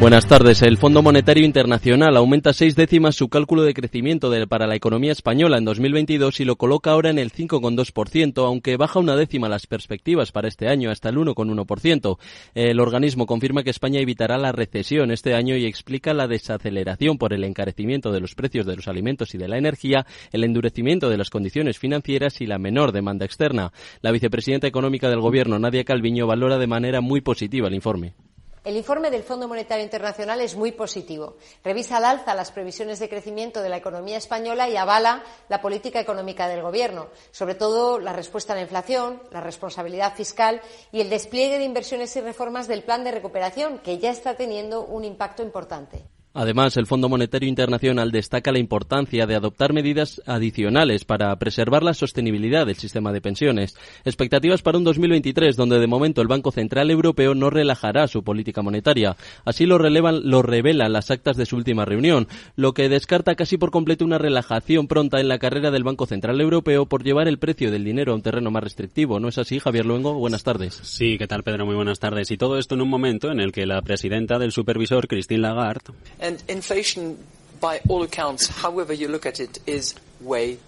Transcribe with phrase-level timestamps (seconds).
[0.00, 0.62] Buenas tardes.
[0.62, 5.58] El Fondo Monetario Internacional aumenta seis décimas su cálculo de crecimiento para la economía española
[5.58, 10.32] en 2022 y lo coloca ahora en el 5,2%, aunque baja una décima las perspectivas
[10.32, 12.16] para este año hasta el 1,1%.
[12.54, 17.34] El organismo confirma que España evitará la recesión este año y explica la desaceleración por
[17.34, 21.18] el encarecimiento de los precios de los alimentos y de la energía, el endurecimiento de
[21.18, 23.70] las condiciones financieras y la menor demanda externa.
[24.00, 28.14] La vicepresidenta económica del Gobierno, Nadia Calviño, valora de manera muy positiva el informe.
[28.62, 31.36] El informe del Fondo Monetario Internacional es muy positivo.
[31.64, 35.98] Revisa al alza las previsiones de crecimiento de la economía española y avala la política
[35.98, 40.60] económica del Gobierno, sobre todo la respuesta a la inflación, la responsabilidad fiscal
[40.92, 44.84] y el despliegue de inversiones y reformas del plan de recuperación, que ya está teniendo
[44.84, 46.04] un impacto importante.
[46.32, 51.92] Además, el Fondo Monetario Internacional destaca la importancia de adoptar medidas adicionales para preservar la
[51.92, 53.76] sostenibilidad del sistema de pensiones.
[54.04, 58.62] Expectativas para un 2023 donde de momento el Banco Central Europeo no relajará su política
[58.62, 59.16] monetaria.
[59.44, 63.56] Así lo, relevan, lo revelan las actas de su última reunión, lo que descarta casi
[63.56, 67.38] por completo una relajación pronta en la carrera del Banco Central Europeo por llevar el
[67.38, 69.18] precio del dinero a un terreno más restrictivo.
[69.18, 70.14] ¿No es así, Javier Luengo?
[70.14, 70.78] Buenas tardes.
[70.84, 71.66] Sí, ¿qué tal, Pedro?
[71.66, 72.30] Muy buenas tardes.
[72.30, 75.92] Y todo esto en un momento en el que la presidenta del supervisor, Christine Lagarde,
[76.20, 77.26] And inflation,
[77.60, 80.58] by all accounts, however you look at it, is way.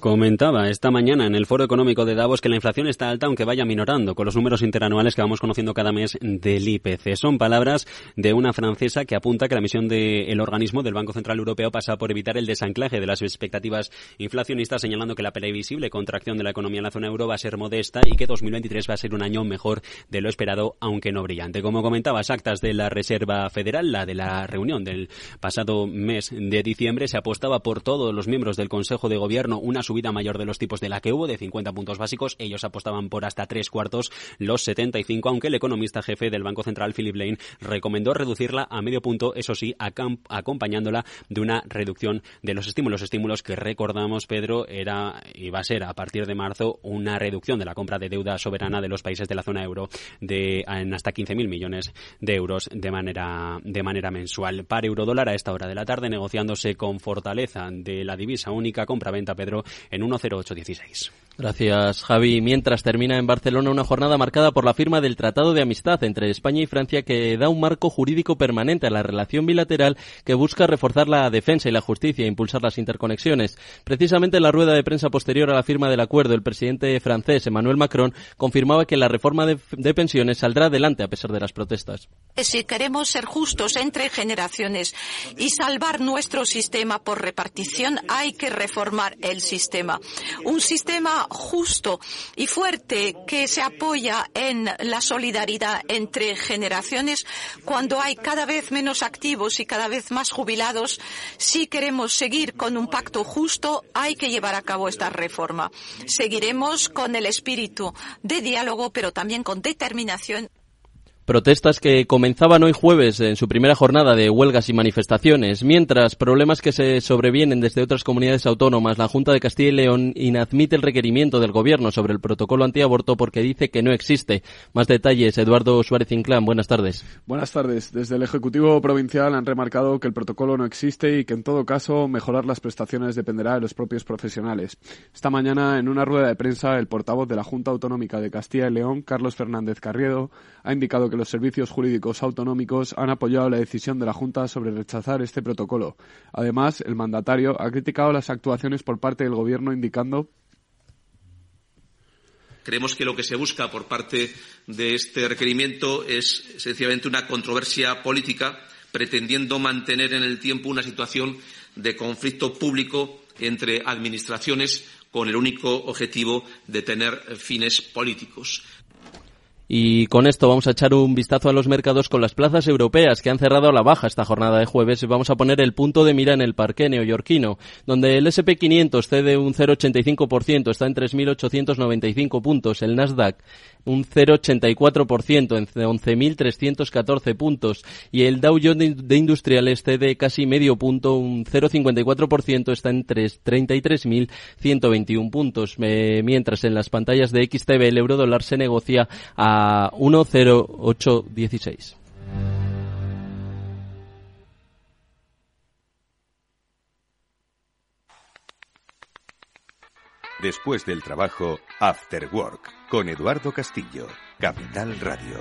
[0.00, 3.44] Comentaba esta mañana en el Foro Económico de Davos que la inflación está alta aunque
[3.44, 7.14] vaya minorando con los números interanuales que vamos conociendo cada mes del IPC.
[7.14, 7.86] Son palabras
[8.16, 11.96] de una francesa que apunta que la misión del organismo del Banco Central Europeo pasa
[11.96, 16.50] por evitar el desanclaje de las expectativas inflacionistas, señalando que la previsible contracción de la
[16.50, 19.14] economía en la zona euro va a ser modesta y que 2023 va a ser
[19.14, 21.62] un año mejor de lo esperado, aunque no brillante.
[21.62, 25.08] Como comentabas, actas de la Reserva Federal, la de la reunión del
[25.38, 29.27] pasado mes de diciembre, se apostaba por todos los miembros del Consejo de Gobierno
[29.60, 32.36] una subida mayor de los tipos de la que hubo, de 50 puntos básicos.
[32.38, 36.94] Ellos apostaban por hasta tres cuartos, los 75, aunque el economista jefe del Banco Central,
[36.94, 42.66] Philip Lane, recomendó reducirla a medio punto, eso sí, acompañándola de una reducción de los
[42.66, 43.02] estímulos.
[43.02, 47.58] Estímulos que recordamos, Pedro, era y va a ser a partir de marzo una reducción
[47.58, 49.88] de la compra de deuda soberana de los países de la zona euro
[50.20, 54.64] de en hasta 15.000 millones de euros de manera, de manera mensual.
[54.64, 58.86] Para eurodólar a esta hora de la tarde, negociándose con fortaleza de la divisa única,
[59.18, 61.27] compra-venta, Pedro, en 10816.
[61.38, 62.40] Gracias, Javi.
[62.40, 66.30] Mientras termina en Barcelona una jornada marcada por la firma del Tratado de Amistad entre
[66.30, 70.66] España y Francia que da un marco jurídico permanente a la relación bilateral que busca
[70.66, 73.56] reforzar la defensa y la justicia e impulsar las interconexiones.
[73.84, 77.46] Precisamente en la rueda de prensa posterior a la firma del acuerdo, el presidente francés
[77.46, 81.52] Emmanuel Macron confirmaba que la reforma de, de pensiones saldrá adelante a pesar de las
[81.52, 82.08] protestas.
[82.36, 84.92] Si queremos ser justos entre generaciones
[85.36, 90.00] y salvar nuestro sistema por repartición, hay que reformar el sistema.
[90.44, 92.00] Un sistema justo
[92.36, 97.26] y fuerte que se apoya en la solidaridad entre generaciones
[97.64, 101.00] cuando hay cada vez menos activos y cada vez más jubilados.
[101.36, 105.70] Si queremos seguir con un pacto justo, hay que llevar a cabo esta reforma.
[106.06, 110.48] Seguiremos con el espíritu de diálogo, pero también con determinación
[111.28, 116.62] Protestas que comenzaban hoy jueves en su primera jornada de huelgas y manifestaciones, mientras problemas
[116.62, 118.96] que se sobrevienen desde otras comunidades autónomas.
[118.96, 123.18] La Junta de Castilla y León inadmite el requerimiento del Gobierno sobre el protocolo antiaborto
[123.18, 124.42] porque dice que no existe.
[124.72, 126.46] Más detalles, Eduardo Suárez Inclán.
[126.46, 127.04] Buenas tardes.
[127.26, 127.92] Buenas tardes.
[127.92, 131.66] Desde el Ejecutivo Provincial han remarcado que el protocolo no existe y que en todo
[131.66, 134.78] caso mejorar las prestaciones dependerá de los propios profesionales.
[135.12, 138.68] Esta mañana, en una rueda de prensa, el portavoz de la Junta Autonómica de Castilla
[138.68, 140.30] y León, Carlos Fernández Carriedo,
[140.62, 144.70] ha indicado que los servicios jurídicos autonómicos han apoyado la decisión de la Junta sobre
[144.70, 145.96] rechazar este protocolo.
[146.32, 150.30] Además, el mandatario ha criticado las actuaciones por parte del Gobierno indicando
[152.68, 154.30] Creemos que lo que se busca por parte
[154.66, 158.60] de este requerimiento es sencillamente una controversia política
[158.92, 161.38] pretendiendo mantener en el tiempo una situación
[161.76, 168.62] de conflicto público entre administraciones con el único objetivo de tener fines políticos.
[169.70, 173.20] Y con esto vamos a echar un vistazo a los mercados con las plazas europeas
[173.20, 175.06] que han cerrado a la baja esta jornada de jueves.
[175.06, 179.36] Vamos a poner el punto de mira en el parque neoyorquino, donde el SP500 cede
[179.36, 182.80] un 0,85%, está en 3.895 puntos.
[182.80, 183.36] El Nasdaq
[183.84, 191.16] un 0,84% en 11.314 puntos y el Dow Jones de Industriales cede casi medio punto,
[191.16, 198.42] un 0,54% está en 33.121 puntos, mientras en las pantallas de XTB el euro dólar
[198.42, 199.57] se negocia a
[199.92, 201.98] 10816.
[210.40, 214.06] Después del trabajo, After Work, con Eduardo Castillo,
[214.38, 215.38] Capital Radio.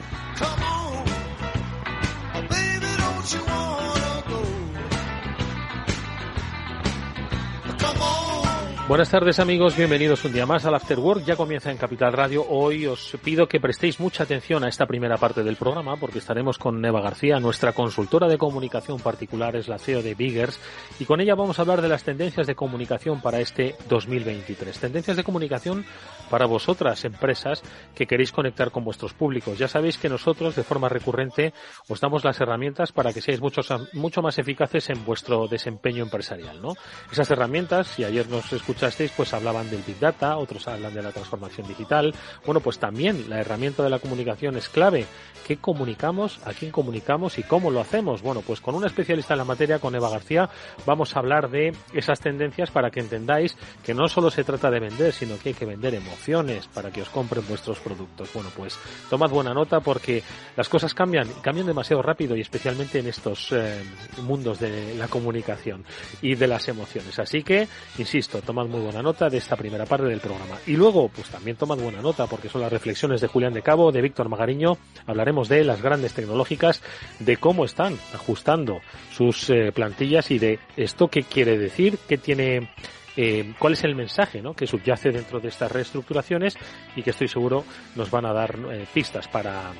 [8.87, 11.25] Buenas tardes amigos, bienvenidos un día más al After Work.
[11.25, 12.45] Ya comienza en Capital Radio.
[12.47, 16.57] Hoy os pido que prestéis mucha atención a esta primera parte del programa porque estaremos
[16.57, 20.57] con Neva García, nuestra consultora de comunicación particular, es la CEO de Biggers,
[21.01, 24.79] y con ella vamos a hablar de las tendencias de comunicación para este 2023.
[24.79, 25.83] Tendencias de comunicación
[26.29, 27.63] para vosotras, empresas,
[27.93, 29.57] que queréis conectar con vuestros públicos.
[29.57, 31.53] Ya sabéis que nosotros, de forma recurrente,
[31.89, 33.61] os damos las herramientas para que seáis mucho,
[33.91, 36.73] mucho más eficaces en vuestro desempeño empresarial, ¿no?
[37.11, 41.01] Esas herramientas, si ayer nos escuchamos escuchasteis, pues hablaban del Big Data, otros hablan de
[41.01, 42.13] la transformación digital.
[42.45, 45.07] Bueno, pues también la herramienta de la comunicación es clave.
[45.47, 46.39] ¿Qué comunicamos?
[46.45, 47.39] ¿A quién comunicamos?
[47.39, 48.21] ¿Y cómo lo hacemos?
[48.21, 50.49] Bueno, pues con una especialista en la materia, con Eva García,
[50.85, 54.79] vamos a hablar de esas tendencias para que entendáis que no solo se trata de
[54.79, 58.29] vender, sino que hay que vender emociones para que os compren vuestros productos.
[58.33, 58.77] Bueno, pues
[59.09, 60.21] tomad buena nota porque
[60.55, 63.81] las cosas cambian, cambian demasiado rápido y especialmente en estos eh,
[64.21, 65.83] mundos de la comunicación
[66.21, 67.17] y de las emociones.
[67.17, 70.57] Así que, insisto, tomad muy buena nota de esta primera parte del programa.
[70.65, 73.91] Y luego, pues también tomad buena nota porque son las reflexiones de Julián de Cabo,
[73.91, 74.77] de Víctor Magariño.
[75.05, 76.81] Hablaremos de las grandes tecnológicas,
[77.19, 78.81] de cómo están ajustando
[79.11, 82.69] sus eh, plantillas y de esto qué quiere decir, qué tiene
[83.15, 84.53] eh, cuál es el mensaje ¿no?
[84.53, 86.55] que subyace dentro de estas reestructuraciones
[86.95, 87.63] y que estoy seguro
[87.95, 89.71] nos van a dar eh, pistas para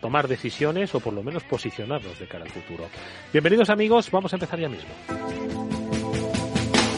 [0.00, 2.86] tomar decisiones o por lo menos posicionarnos de cara al futuro.
[3.32, 5.63] Bienvenidos amigos, vamos a empezar ya mismo.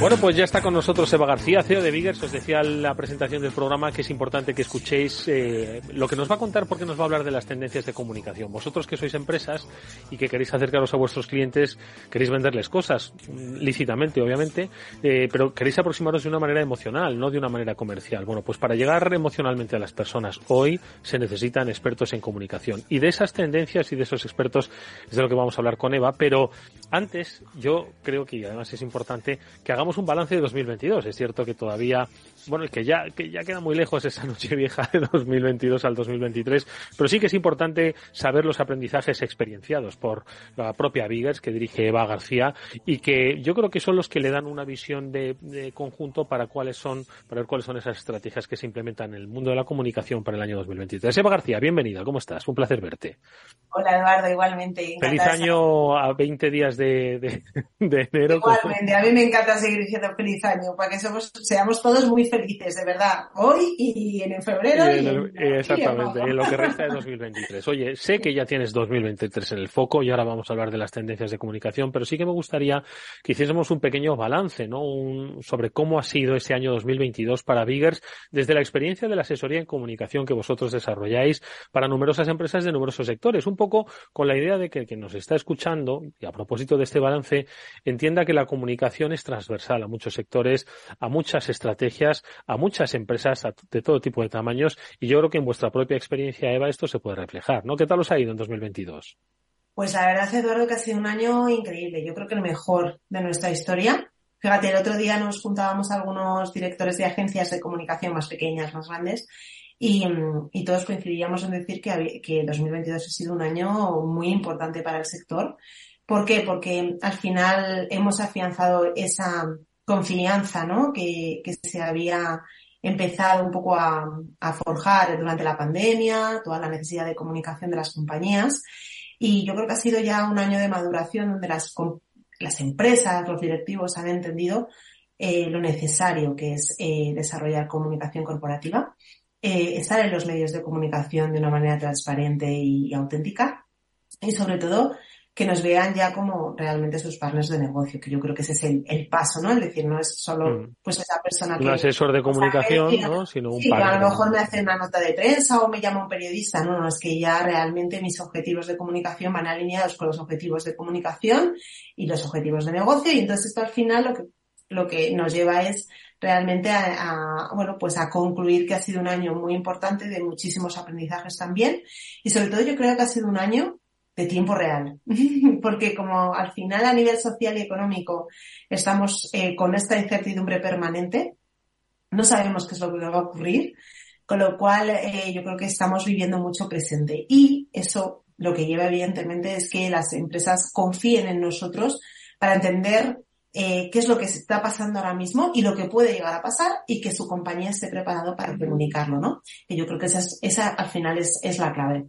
[0.00, 2.22] Bueno, pues ya está con nosotros Eva García, CEO de Biggers.
[2.22, 6.16] Os decía en la presentación del programa que es importante que escuchéis eh, lo que
[6.16, 8.50] nos va a contar porque nos va a hablar de las tendencias de comunicación.
[8.50, 9.68] Vosotros que sois empresas
[10.10, 11.78] y que queréis acercaros a vuestros clientes,
[12.10, 14.70] queréis venderles cosas, mm, lícitamente, obviamente,
[15.02, 18.24] eh, pero queréis aproximaros de una manera emocional, no de una manera comercial.
[18.24, 22.82] Bueno, pues para llegar emocionalmente a las personas, hoy se necesitan expertos en comunicación.
[22.88, 24.70] Y de esas tendencias y de esos expertos
[25.10, 26.50] es de lo que vamos a hablar con Eva, pero
[26.90, 31.06] antes yo creo que además es importante que hagamos un balance de 2022.
[31.06, 32.08] Es cierto que todavía,
[32.46, 36.66] bueno, que ya, que ya queda muy lejos esa noche vieja de 2022 al 2023,
[36.96, 40.24] pero sí que es importante saber los aprendizajes experienciados por
[40.56, 42.54] la propia Biggers que dirige Eva García
[42.84, 45.36] y que yo creo que son los que le dan una visión de,
[45.74, 49.28] conjunto para cuáles son, para ver cuáles son esas estrategias que se implementan en el
[49.28, 51.16] mundo de la comunicación para el año 2023.
[51.16, 52.46] Eva García, bienvenida, ¿cómo estás?
[52.48, 53.18] Un placer verte.
[53.70, 54.96] Hola Eduardo, igualmente.
[55.00, 57.42] Feliz año a 20 días de,
[57.78, 58.36] de, enero.
[58.36, 62.29] Igualmente, a mí me encanta seguir diciendo feliz año, para que somos, seamos todos muy
[62.30, 65.26] felices, de verdad, hoy y en febrero.
[65.34, 67.68] exactamente, en, lo que resta de 2023.
[67.68, 70.78] Oye, sé que ya tienes 2023 en el foco y ahora vamos a hablar de
[70.78, 72.82] las tendencias de comunicación, pero sí que me gustaría
[73.22, 74.82] que hiciésemos un pequeño balance, ¿no?
[74.82, 79.22] Un, sobre cómo ha sido este año 2022 para Biggers desde la experiencia de la
[79.22, 81.42] asesoría en comunicación que vosotros desarrolláis
[81.72, 83.46] para numerosas empresas de numerosos sectores.
[83.46, 86.76] Un poco con la idea de que el que nos está escuchando, y a propósito
[86.76, 87.46] de este balance,
[87.84, 90.66] entienda que la comunicación es transversal a muchos sectores,
[90.98, 95.38] a muchas estrategias, a muchas empresas de todo tipo de tamaños y yo creo que
[95.38, 97.76] en vuestra propia experiencia, Eva, esto se puede reflejar, ¿no?
[97.76, 99.16] ¿Qué tal os ha ido en 2022?
[99.74, 102.04] Pues la verdad, Eduardo, que ha sido un año increíble.
[102.04, 104.12] Yo creo que el mejor de nuestra historia.
[104.38, 108.88] Fíjate, el otro día nos juntábamos algunos directores de agencias de comunicación más pequeñas, más
[108.88, 109.26] grandes,
[109.78, 110.04] y,
[110.64, 115.06] todos coincidíamos en decir que, que 2022 ha sido un año muy importante para el
[115.06, 115.56] sector.
[116.04, 116.42] ¿Por qué?
[116.44, 119.46] Porque al final hemos afianzado esa
[119.90, 120.92] confianza ¿no?
[120.92, 122.42] que, que se había
[122.80, 124.08] empezado un poco a,
[124.64, 128.62] forjar durante la pandemia, toda la necesidad de comunicación de las compañías.
[129.18, 131.74] Y yo creo que ha sido ya un año de maduración donde las,
[132.38, 134.68] las empresas, los directivos han entendido
[135.18, 138.94] eh, lo necesario que es eh, desarrollar comunicación corporativa
[139.42, 143.66] eh, estar en los medios de comunicación de una manera transparente y, auténtica
[144.20, 144.96] y sobre todo
[145.32, 148.52] que nos vean ya como realmente sus partners de negocio, que yo creo que ese
[148.52, 149.52] es el, paso, ¿no?
[149.52, 150.76] Es decir, no es solo mm.
[150.82, 151.64] pues esa persona que...
[151.64, 153.24] Un asesor de comunicación, ¿no?
[153.24, 156.02] Sino un sí, a lo mejor me hace una nota de prensa o me llama
[156.02, 160.08] un periodista, no, no, es que ya realmente mis objetivos de comunicación van alineados con
[160.08, 161.54] los objetivos de comunicación
[161.96, 164.22] y los objetivos de negocio y entonces esto al final lo que,
[164.68, 165.88] lo que nos lleva es
[166.20, 170.76] realmente a, bueno, pues a concluir que ha sido un año muy importante de muchísimos
[170.76, 171.82] aprendizajes también
[172.22, 173.79] y sobre todo yo creo que ha sido un año
[174.20, 175.00] de tiempo real,
[175.62, 178.28] porque como al final a nivel social y económico
[178.68, 181.36] estamos eh, con esta incertidumbre permanente,
[182.10, 183.74] no sabemos qué es lo que va a ocurrir,
[184.26, 188.66] con lo cual eh, yo creo que estamos viviendo mucho presente y eso lo que
[188.66, 192.00] lleva evidentemente es que las empresas confíen en nosotros
[192.38, 193.18] para entender
[193.52, 196.42] eh, qué es lo que está pasando ahora mismo y lo que puede llegar a
[196.42, 199.42] pasar y que su compañía esté preparado para comunicarlo, ¿no?
[199.66, 202.06] Y yo creo que esa, esa al final es, es la clave.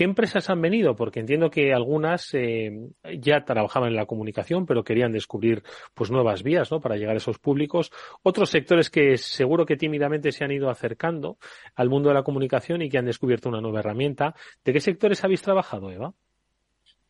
[0.00, 0.96] ¿Qué empresas han venido?
[0.96, 2.88] Porque entiendo que algunas eh,
[3.18, 6.80] ya trabajaban en la comunicación, pero querían descubrir pues nuevas vías, ¿no?
[6.80, 7.92] Para llegar a esos públicos.
[8.22, 11.36] Otros sectores que seguro que tímidamente se han ido acercando
[11.74, 14.34] al mundo de la comunicación y que han descubierto una nueva herramienta.
[14.64, 16.14] ¿De qué sectores habéis trabajado, Eva?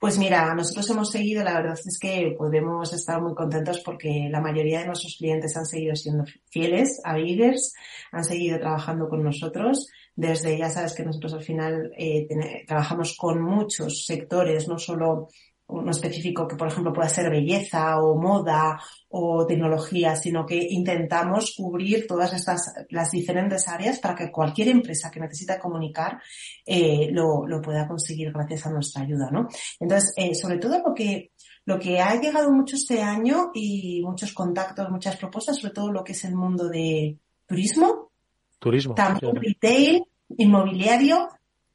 [0.00, 4.40] Pues mira, nosotros hemos seguido, la verdad es que podemos estar muy contentos porque la
[4.40, 7.72] mayoría de nuestros clientes han seguido siendo fieles a Biggers,
[8.10, 9.88] han seguido trabajando con nosotros.
[10.20, 12.28] Desde, ya sabes que nosotros al final eh,
[12.66, 15.28] trabajamos con muchos sectores, no solo
[15.66, 21.54] uno específico que, por ejemplo, pueda ser belleza o moda o tecnología, sino que intentamos
[21.56, 22.60] cubrir todas estas,
[22.90, 26.20] las diferentes áreas para que cualquier empresa que necesita comunicar
[26.66, 29.48] eh, lo, lo, pueda conseguir gracias a nuestra ayuda, ¿no?
[29.78, 31.32] Entonces, eh, sobre todo lo que,
[31.64, 36.04] lo que ha llegado mucho este año y muchos contactos, muchas propuestas, sobre todo lo
[36.04, 38.10] que es el mundo de turismo.
[38.58, 38.94] Turismo.
[38.94, 40.04] También retail,
[40.38, 41.28] inmobiliario,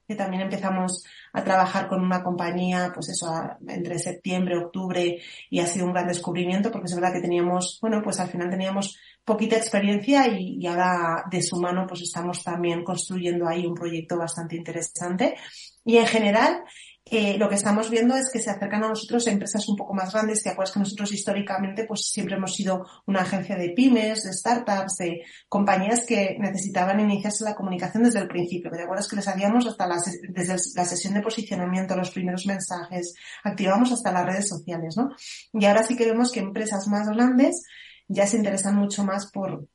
[0.08, 3.28] que también empezamos a trabajar con una compañía, pues eso,
[3.68, 5.20] entre septiembre, octubre,
[5.50, 8.50] y ha sido un gran descubrimiento, porque es verdad que teníamos, bueno, pues al final
[8.50, 13.74] teníamos poquita experiencia y, y ahora de su mano pues estamos también construyendo ahí un
[13.74, 15.36] proyecto bastante interesante.
[15.84, 16.64] Y en general,
[17.12, 20.42] lo que estamos viendo es que se acercan a nosotros empresas un poco más grandes.
[20.42, 24.98] Te acuerdas que nosotros históricamente pues siempre hemos sido una agencia de pymes, de startups,
[24.98, 28.72] de compañías que necesitaban iniciarse la comunicación desde el principio.
[28.72, 29.98] ¿Te acuerdas que les hacíamos hasta la,
[30.30, 35.12] desde la sesión de posicionamiento, los primeros mensajes, activamos hasta las redes sociales, ¿no?
[35.54, 37.64] Y ahora sí que vemos que empresas más grandes
[38.08, 39.68] ya se interesan mucho más por,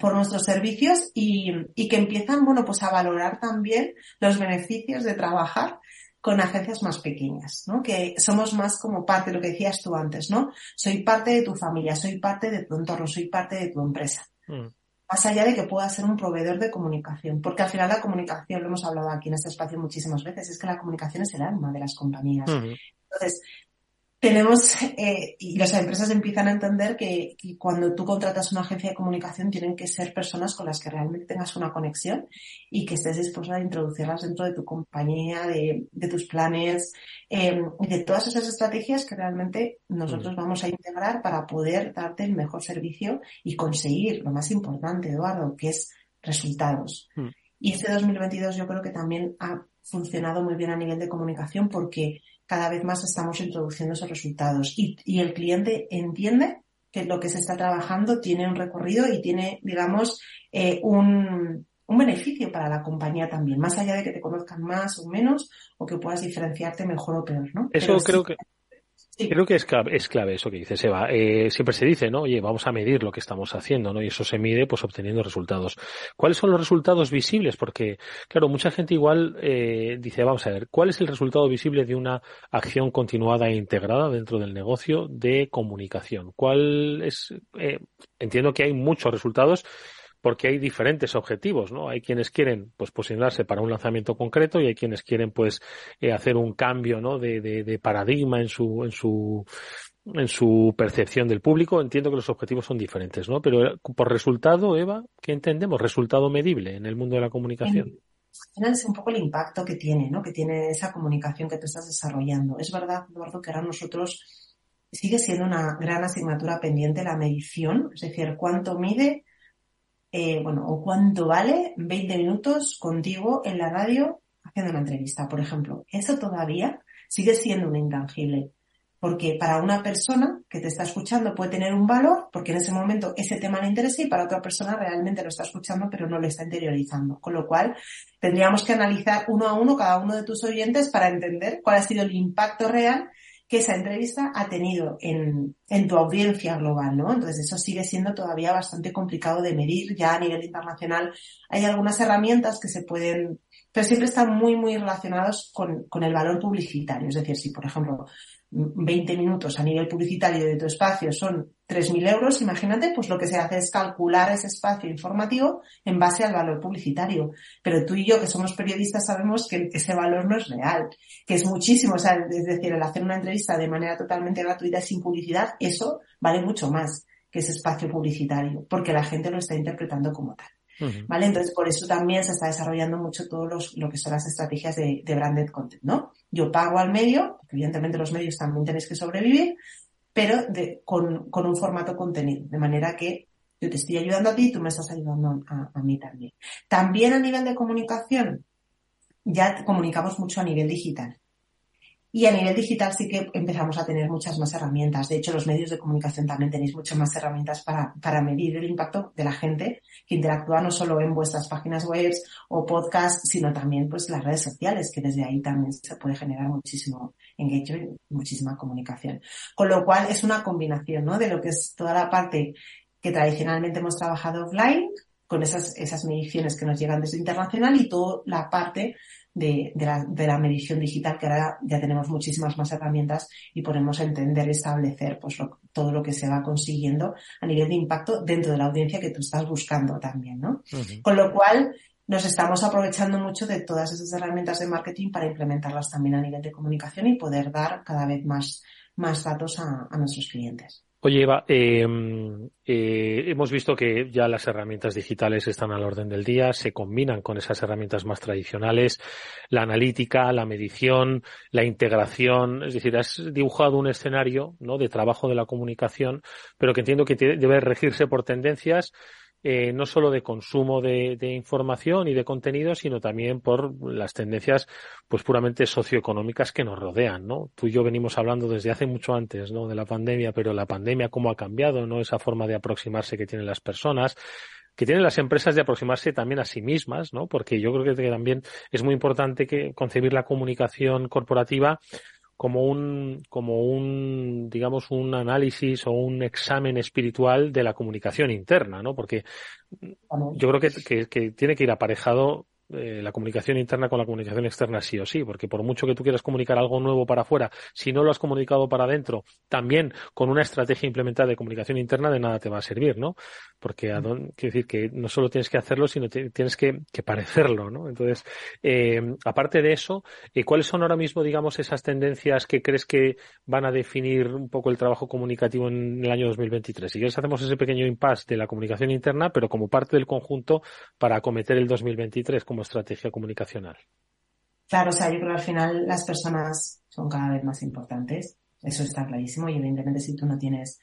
[0.00, 5.14] por nuestros servicios y, y que empiezan, bueno, pues a valorar también los beneficios de
[5.14, 5.80] trabajar
[6.22, 7.82] con agencias más pequeñas, ¿no?
[7.82, 10.52] Que somos más como parte, lo que decías tú antes, ¿no?
[10.76, 14.24] Soy parte de tu familia, soy parte de tu entorno, soy parte de tu empresa.
[14.46, 14.68] Mm.
[15.10, 18.62] Más allá de que pueda ser un proveedor de comunicación, porque al final la comunicación,
[18.62, 21.42] lo hemos hablado aquí en este espacio muchísimas veces, es que la comunicación es el
[21.42, 22.48] alma de las compañías.
[22.48, 23.42] Entonces,
[24.22, 28.94] tenemos, eh, y las empresas empiezan a entender que, cuando tú contratas una agencia de
[28.94, 32.28] comunicación tienen que ser personas con las que realmente tengas una conexión
[32.70, 36.92] y que estés dispuesta a introducirlas dentro de tu compañía, de, tus planes,
[37.28, 40.36] eh, de todas esas estrategias que realmente nosotros mm.
[40.36, 45.56] vamos a integrar para poder darte el mejor servicio y conseguir lo más importante, Eduardo,
[45.56, 45.90] que es
[46.22, 47.08] resultados.
[47.16, 47.26] Mm.
[47.58, 51.68] Y este 2022 yo creo que también ha funcionado muy bien a nivel de comunicación
[51.68, 52.20] porque
[52.52, 57.38] cada vez más estamos introduciendo esos resultados y, el cliente entiende que lo que se
[57.38, 60.20] está trabajando tiene un recorrido y tiene, digamos,
[60.52, 64.98] eh, un, un beneficio para la compañía también, más allá de que te conozcan más
[64.98, 67.70] o menos o que puedas diferenciarte mejor o peor, ¿no?
[67.72, 68.36] Eso creo que
[69.16, 71.08] Creo que es clave, es clave eso que dice Seba.
[71.10, 72.22] Eh, siempre se dice, ¿no?
[72.22, 74.02] Oye, vamos a medir lo que estamos haciendo, ¿no?
[74.02, 75.76] Y eso se mide, pues, obteniendo resultados.
[76.16, 77.56] ¿Cuáles son los resultados visibles?
[77.58, 81.84] Porque, claro, mucha gente igual eh, dice, vamos a ver, ¿cuál es el resultado visible
[81.84, 86.32] de una acción continuada e integrada dentro del negocio de comunicación?
[86.34, 87.34] ¿Cuál es?
[87.58, 87.80] Eh,
[88.18, 89.64] entiendo que hay muchos resultados
[90.22, 91.88] porque hay diferentes objetivos, ¿no?
[91.88, 95.60] Hay quienes quieren, pues, posicionarse para un lanzamiento concreto y hay quienes quieren, pues,
[96.00, 97.18] eh, hacer un cambio, ¿no?
[97.18, 99.44] De, de, de, paradigma en su, en su,
[100.06, 101.80] en su percepción del público.
[101.80, 103.42] Entiendo que los objetivos son diferentes, ¿no?
[103.42, 105.80] Pero por resultado, Eva, ¿qué entendemos?
[105.80, 107.98] Resultado medible en el mundo de la comunicación.
[108.56, 110.22] Es un poco el impacto que tiene, ¿no?
[110.22, 112.56] Que tiene esa comunicación que tú estás desarrollando.
[112.58, 114.24] Es verdad, Eduardo, que ahora nosotros
[114.90, 119.24] sigue siendo una gran asignatura pendiente la medición, es decir, cuánto mide
[120.14, 125.40] eh, bueno, o cuánto vale 20 minutos contigo en la radio haciendo una entrevista, por
[125.40, 125.86] ejemplo.
[125.90, 128.50] Eso todavía sigue siendo un intangible.
[129.00, 132.70] Porque para una persona que te está escuchando puede tener un valor, porque en ese
[132.70, 136.20] momento ese tema le interesa y para otra persona realmente lo está escuchando, pero no
[136.20, 137.18] lo está interiorizando.
[137.18, 137.74] Con lo cual,
[138.20, 141.82] tendríamos que analizar uno a uno cada uno de tus oyentes para entender cuál ha
[141.82, 143.10] sido el impacto real
[143.52, 147.12] que esa entrevista ha tenido en, en, tu audiencia global, ¿no?
[147.12, 151.12] Entonces eso sigue siendo todavía bastante complicado de medir ya a nivel internacional.
[151.50, 153.40] Hay algunas herramientas que se pueden,
[153.70, 157.10] pero siempre están muy, muy relacionados con, con el valor publicitario.
[157.10, 158.06] Es decir, si por ejemplo
[158.54, 163.26] 20 minutos a nivel publicitario de tu espacio son 3.000 euros, imagínate, pues lo que
[163.26, 167.30] se hace es calcular ese espacio informativo en base al valor publicitario.
[167.62, 170.90] Pero tú y yo, que somos periodistas, sabemos que ese valor no es real,
[171.26, 171.94] que es muchísimo.
[171.94, 176.00] O sea, es decir, el hacer una entrevista de manera totalmente gratuita sin publicidad, eso
[176.20, 180.48] vale mucho más que ese espacio publicitario, porque la gente lo está interpretando como tal.
[181.06, 181.26] ¿Vale?
[181.26, 184.76] Entonces, por eso también se está desarrollando mucho todo los, lo que son las estrategias
[184.76, 186.12] de, de branded content, ¿no?
[186.30, 189.56] Yo pago al medio, evidentemente los medios también tenéis que sobrevivir,
[190.12, 193.28] pero de, con, con un formato contenido, de manera que
[193.60, 196.32] yo te estoy ayudando a ti y tú me estás ayudando a, a, mí también.
[196.68, 198.44] También a nivel de comunicación,
[199.24, 201.16] ya comunicamos mucho a nivel digital.
[202.14, 205.08] Y a nivel digital sí que empezamos a tener muchas más herramientas.
[205.08, 208.64] De hecho, los medios de comunicación también tenéis muchas más herramientas para, para medir el
[208.64, 212.12] impacto de la gente que interactúa no solo en vuestras páginas web
[212.50, 216.50] o podcasts, sino también pues las redes sociales, que desde ahí también se puede generar
[216.50, 219.22] muchísimo engagement, muchísima comunicación.
[219.54, 221.18] Con lo cual es una combinación, ¿no?
[221.18, 222.52] De lo que es toda la parte
[223.00, 224.90] que tradicionalmente hemos trabajado offline,
[225.32, 228.96] con esas, esas mediciones que nos llegan desde internacional y toda la parte
[229.34, 233.62] de, de, la, de, la, medición digital, que ahora ya tenemos muchísimas más herramientas y
[233.62, 237.74] podemos entender y establecer pues, lo, todo lo que se va consiguiendo a nivel de
[237.74, 240.62] impacto dentro de la audiencia que tú estás buscando también, ¿no?
[240.72, 241.02] Uh -huh.
[241.02, 241.74] Con lo cual,
[242.06, 246.42] nos estamos aprovechando mucho de todas esas herramientas de marketing para implementarlas también a nivel
[246.42, 248.62] de comunicación y poder dar cada vez más,
[248.96, 250.84] más datos a, a nuestros clientes.
[251.04, 251.84] Oye, Eva, eh,
[252.64, 257.22] eh, hemos visto que ya las herramientas digitales están al orden del día, se combinan
[257.22, 259.00] con esas herramientas más tradicionales,
[259.48, 264.78] la analítica, la medición, la integración, es decir, has dibujado un escenario ¿no?
[264.78, 266.22] de trabajo de la comunicación,
[266.56, 268.92] pero que entiendo que debe regirse por tendencias
[269.42, 274.12] eh, no solo de consumo de, de, información y de contenido, sino también por las
[274.12, 274.68] tendencias
[275.08, 277.50] pues puramente socioeconómicas que nos rodean, ¿no?
[277.54, 279.66] Tú y yo venimos hablando desde hace mucho antes, ¿no?
[279.66, 282.00] De la pandemia, pero la pandemia cómo ha cambiado, ¿no?
[282.00, 284.16] Esa forma de aproximarse que tienen las personas,
[284.76, 287.26] que tienen las empresas de aproximarse también a sí mismas, ¿no?
[287.26, 291.80] Porque yo creo que también es muy importante que concebir la comunicación corporativa
[292.42, 298.82] como un, como un, digamos, un análisis o un examen espiritual de la comunicación interna,
[298.82, 298.96] ¿no?
[298.96, 299.22] Porque
[300.34, 304.04] yo creo que, que, que tiene que ir aparejado eh, la comunicación interna con la
[304.04, 307.22] comunicación externa sí o sí, porque por mucho que tú quieras comunicar algo nuevo para
[307.22, 311.78] afuera, si no lo has comunicado para adentro, también con una estrategia implementada de comunicación
[311.78, 313.16] interna, de nada te va a servir, ¿no?
[313.58, 314.32] Porque, mm.
[314.34, 317.88] quiero decir que no solo tienes que hacerlo, sino te, tienes que, que, parecerlo, ¿no?
[317.88, 318.24] Entonces,
[318.62, 323.16] eh, aparte de eso, eh, ¿cuáles son ahora mismo, digamos, esas tendencias que crees que
[323.46, 326.90] van a definir un poco el trabajo comunicativo en el año 2023?
[326.90, 330.62] Si quieres, hacemos ese pequeño impasse de la comunicación interna, pero como parte del conjunto
[330.98, 333.76] para acometer el 2023 como estrategia comunicacional?
[334.68, 338.38] Claro, o sea, yo creo que al final las personas son cada vez más importantes,
[338.62, 340.80] eso está clarísimo y evidentemente si tú no tienes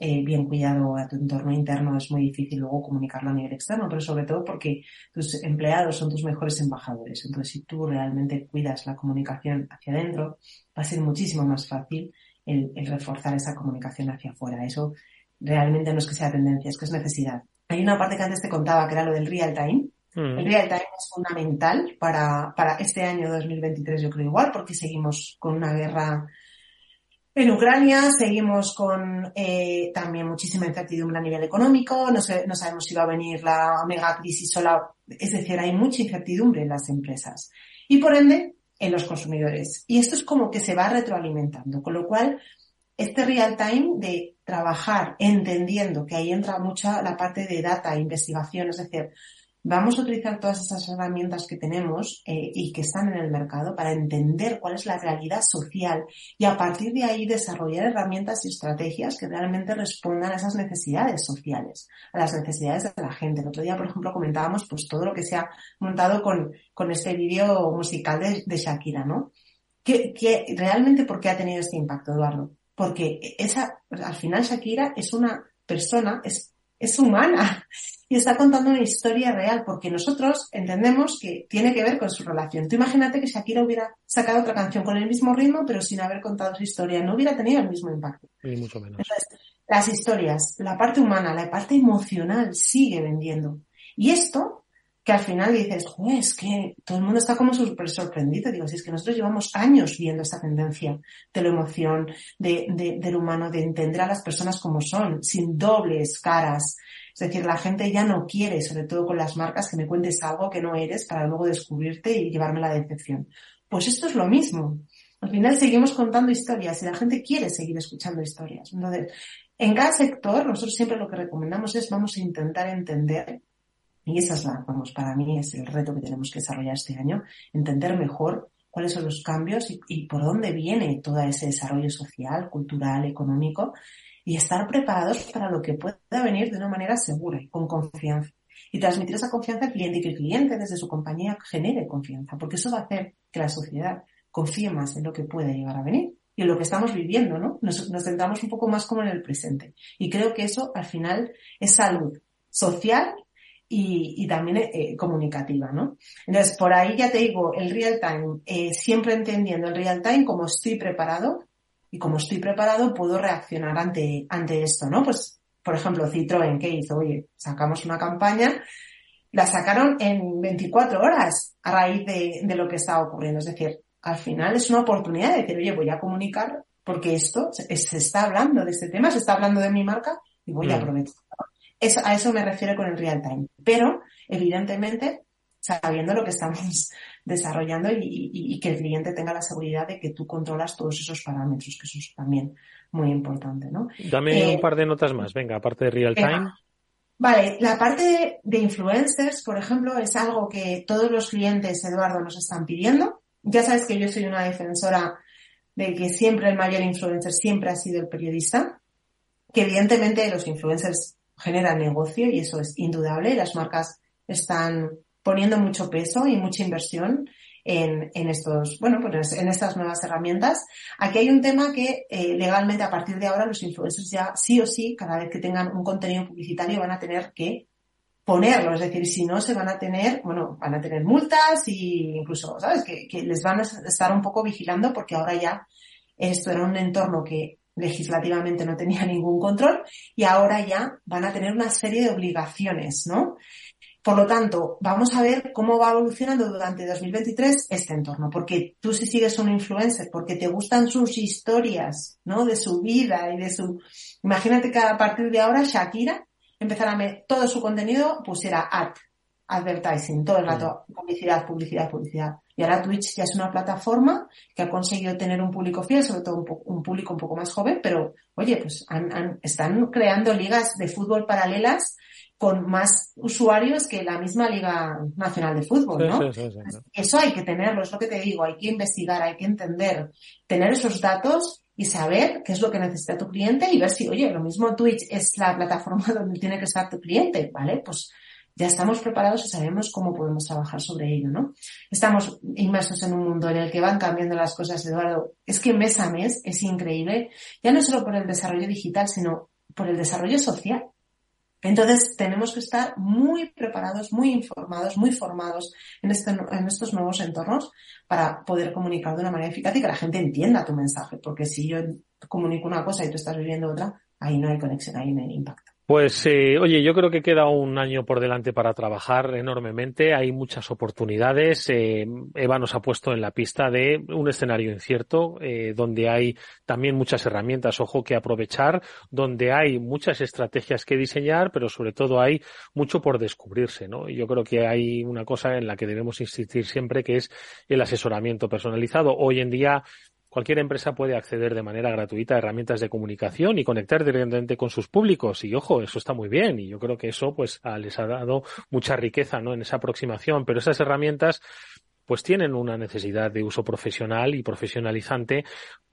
[0.00, 3.86] eh, bien cuidado a tu entorno interno es muy difícil luego comunicarlo a nivel externo,
[3.88, 7.24] pero sobre todo porque tus empleados son tus mejores embajadores.
[7.24, 10.38] Entonces, si tú realmente cuidas la comunicación hacia adentro,
[10.76, 12.12] va a ser muchísimo más fácil
[12.46, 14.64] el, el reforzar esa comunicación hacia afuera.
[14.64, 14.94] Eso
[15.40, 17.42] realmente no es que sea tendencia, es que es necesidad.
[17.68, 19.88] Hay una parte que antes te contaba que era lo del real time,
[20.18, 25.36] el real time es fundamental para, para este año 2023, yo creo igual, porque seguimos
[25.38, 26.26] con una guerra
[27.34, 32.84] en Ucrania, seguimos con eh, también muchísima incertidumbre a nivel económico, no, sé, no sabemos
[32.84, 36.88] si va a venir la mega crisis sola, es decir, hay mucha incertidumbre en las
[36.88, 37.52] empresas
[37.86, 39.84] y por ende en los consumidores.
[39.86, 42.40] Y esto es como que se va retroalimentando, con lo cual
[42.96, 48.70] este real time de trabajar entendiendo que ahí entra mucha la parte de data, investigación,
[48.70, 49.10] es decir,
[49.68, 53.76] vamos a utilizar todas esas herramientas que tenemos eh, y que están en el mercado
[53.76, 56.04] para entender cuál es la realidad social
[56.38, 61.22] y a partir de ahí desarrollar herramientas y estrategias que realmente respondan a esas necesidades
[61.24, 63.42] sociales, a las necesidades de la gente.
[63.42, 65.50] El otro día, por ejemplo, comentábamos pues todo lo que se ha
[65.80, 69.32] montado con, con este vídeo musical de, Shakira, ¿no?
[69.82, 72.52] ¿Qué, qué, realmente por qué ha tenido este impacto, Eduardo?
[72.74, 77.66] Porque esa, al final Shakira es una persona, es, es humana
[78.08, 82.24] y está contando una historia real, porque nosotros entendemos que tiene que ver con su
[82.24, 82.68] relación.
[82.68, 86.20] Tú imagínate que Shakira hubiera sacado otra canción con el mismo ritmo, pero sin haber
[86.20, 88.28] contado su historia, no hubiera tenido el mismo impacto.
[88.42, 88.98] Y mucho menos.
[88.98, 89.26] Entonces,
[89.68, 93.60] las historias, la parte humana, la parte emocional sigue vendiendo.
[93.94, 94.64] Y esto,
[95.08, 98.52] que al final dices, Joder, es que todo el mundo está como súper sorprendido.
[98.52, 101.00] Digo, si es que nosotros llevamos años viendo esta tendencia
[101.32, 102.66] de la emoción, de,
[103.00, 106.76] del humano, de entender a las personas como son, sin dobles caras,
[107.14, 110.22] es decir, la gente ya no quiere, sobre todo con las marcas, que me cuentes
[110.22, 113.28] algo que no eres para luego descubrirte y llevarme la decepción.
[113.66, 114.78] Pues esto es lo mismo.
[115.22, 118.74] Al final seguimos contando historias y la gente quiere seguir escuchando historias.
[118.74, 119.10] Entonces,
[119.56, 123.40] en cada sector, nosotros siempre lo que recomendamos es vamos a intentar entender,
[124.08, 126.96] y esa es la, vamos, para mí es el reto que tenemos que desarrollar este
[126.96, 132.48] año, entender mejor cuáles son los cambios y, por dónde viene todo ese desarrollo social,
[132.48, 133.74] cultural, económico,
[134.24, 138.30] y estar preparados para lo que pueda venir de una manera segura y con confianza.
[138.72, 142.36] y transmitir esa confianza al cliente y que el cliente desde su compañía genere confianza,
[142.36, 145.76] porque eso va a hacer que la sociedad confíe más en lo que puede llegar
[145.76, 147.58] a venir y en lo que estamos viviendo, ¿no?
[147.62, 149.74] Nos, nos centramos un poco más como en el presente.
[149.98, 152.18] Y creo que eso al final es salud
[152.50, 153.14] social
[153.68, 155.96] y, también eh, comunicativa, ¿no?
[156.26, 160.24] Entonces, por ahí ya te digo, el real time, eh, siempre entendiendo el real time
[160.24, 161.44] como estoy preparado
[161.90, 165.02] y como estoy preparado puedo reaccionar ante, ante esto, ¿no?
[165.02, 166.96] Pues, por ejemplo, Citroën, ¿qué hizo?
[166.96, 168.62] Oye, sacamos una campaña,
[169.32, 173.40] la sacaron en 24 horas a raíz de, de lo que estaba ocurriendo.
[173.40, 177.50] Es decir, al final es una oportunidad de decir, oye, voy a comunicar porque esto
[177.52, 177.66] se,
[177.98, 181.04] está hablando de este tema, se está hablando de mi marca y voy a mm.
[181.80, 183.46] A eso me refiero con el real time.
[183.64, 185.22] Pero, evidentemente,
[185.60, 186.90] sabiendo lo que estamos
[187.24, 191.76] desarrollando y, que el cliente tenga la seguridad de que tú controlas todos esos parámetros,
[191.80, 192.54] que eso es también
[192.92, 193.88] muy importante, ¿no?
[194.10, 196.50] Dame un eh, par de notas más, venga, aparte de real time.
[197.20, 202.38] Vale, la parte de influencers, por ejemplo, es algo que todos los clientes, Eduardo, nos
[202.38, 203.22] están pidiendo.
[203.42, 205.18] Ya sabes que yo soy una defensora
[205.74, 208.80] de que siempre el mayor influencer siempre ha sido el periodista,
[209.52, 213.34] que evidentemente los influencers generan negocio y eso es indudable.
[213.34, 214.90] Las marcas están
[215.22, 217.28] poniendo mucho peso y mucha inversión
[217.64, 220.64] en, en estos, bueno, pues en estas nuevas herramientas.
[220.98, 224.60] Aquí hay un tema que eh, legalmente a partir de ahora los influencers ya sí
[224.60, 227.68] o sí, cada vez que tengan un contenido publicitario van a tener que
[228.24, 232.18] ponerlo, es decir, si no se van a tener, bueno, van a tener multas y
[232.18, 232.84] incluso, ¿sabes?
[232.84, 235.66] Que les van a estar un poco vigilando porque ahora ya
[236.14, 239.82] esto era un entorno que legislativamente no tenía ningún control
[240.14, 243.36] y ahora ya van a tener una serie de obligaciones, ¿no?
[244.02, 248.94] Por lo tanto, vamos a ver cómo va evolucionando durante 2023 este entorno, porque tú
[248.94, 252.46] si sigues un influencer, porque te gustan sus historias, ¿no?
[252.46, 253.80] De su vida y de su...
[254.22, 256.26] Imagínate que a partir de ahora Shakira
[256.58, 258.94] empezar a meter todo su contenido pusiera ad,
[259.46, 262.32] advertising, todo el rato, publicidad, publicidad, publicidad.
[262.58, 266.22] Y ahora Twitch ya es una plataforma que ha conseguido tener un público fiel, sobre
[266.22, 268.84] todo un, público un poco más joven, pero oye, pues
[269.42, 271.96] están creando ligas de fútbol paralelas
[272.36, 276.20] con más usuarios que la misma Liga Nacional de Fútbol, ¿no?
[276.92, 280.10] Eso hay que tenerlo, es lo que te digo, hay que investigar, hay que entender,
[280.48, 284.08] tener esos datos y saber qué es lo que necesita tu cliente y ver si,
[284.08, 287.82] oye, lo mismo Twitch es la plataforma donde tiene que estar tu cliente, ¿vale?
[287.84, 288.10] Pues
[288.58, 291.54] ya estamos preparados y sabemos cómo podemos trabajar sobre ello, ¿no?
[291.92, 295.34] Estamos inmersos en un mundo en el que van cambiando las cosas, Eduardo.
[295.46, 297.30] Es que mes a mes es increíble,
[297.62, 300.86] ya no solo por el desarrollo digital, sino por el desarrollo social.
[301.62, 307.70] Entonces tenemos que estar muy preparados, muy informados, muy formados en, este, estos nuevos entornos
[308.08, 311.18] para poder comunicar de una manera eficaz y que la gente entienda tu mensaje.
[311.18, 311.78] Porque si yo
[312.28, 315.32] comunico una cosa y tú estás viviendo otra, ahí no hay conexión, ahí no hay
[315.32, 315.77] impacto.
[315.88, 320.12] Pues eh, oye, yo creo que queda un año por delante para trabajar enormemente.
[320.12, 321.66] Hay muchas oportunidades.
[321.70, 326.36] Eh, Eva nos ha puesto en la pista de un escenario incierto, eh, donde hay
[326.66, 332.20] también muchas herramientas, ojo, que aprovechar, donde hay muchas estrategias que diseñar, pero sobre todo
[332.20, 332.42] hay
[332.74, 334.10] mucho por descubrirse, ¿no?
[334.10, 337.30] Y yo creo que hay una cosa en la que debemos insistir siempre, que es
[337.66, 339.16] el asesoramiento personalizado.
[339.16, 339.82] Hoy en día
[340.28, 344.68] Cualquier empresa puede acceder de manera gratuita a herramientas de comunicación y conectar directamente con
[344.68, 345.42] sus públicos.
[345.44, 346.60] Y ojo, eso está muy bien.
[346.60, 349.54] Y yo creo que eso pues les ha dado mucha riqueza, ¿no?
[349.54, 350.44] En esa aproximación.
[350.44, 351.40] Pero esas herramientas
[352.08, 355.44] pues tienen una necesidad de uso profesional y profesionalizante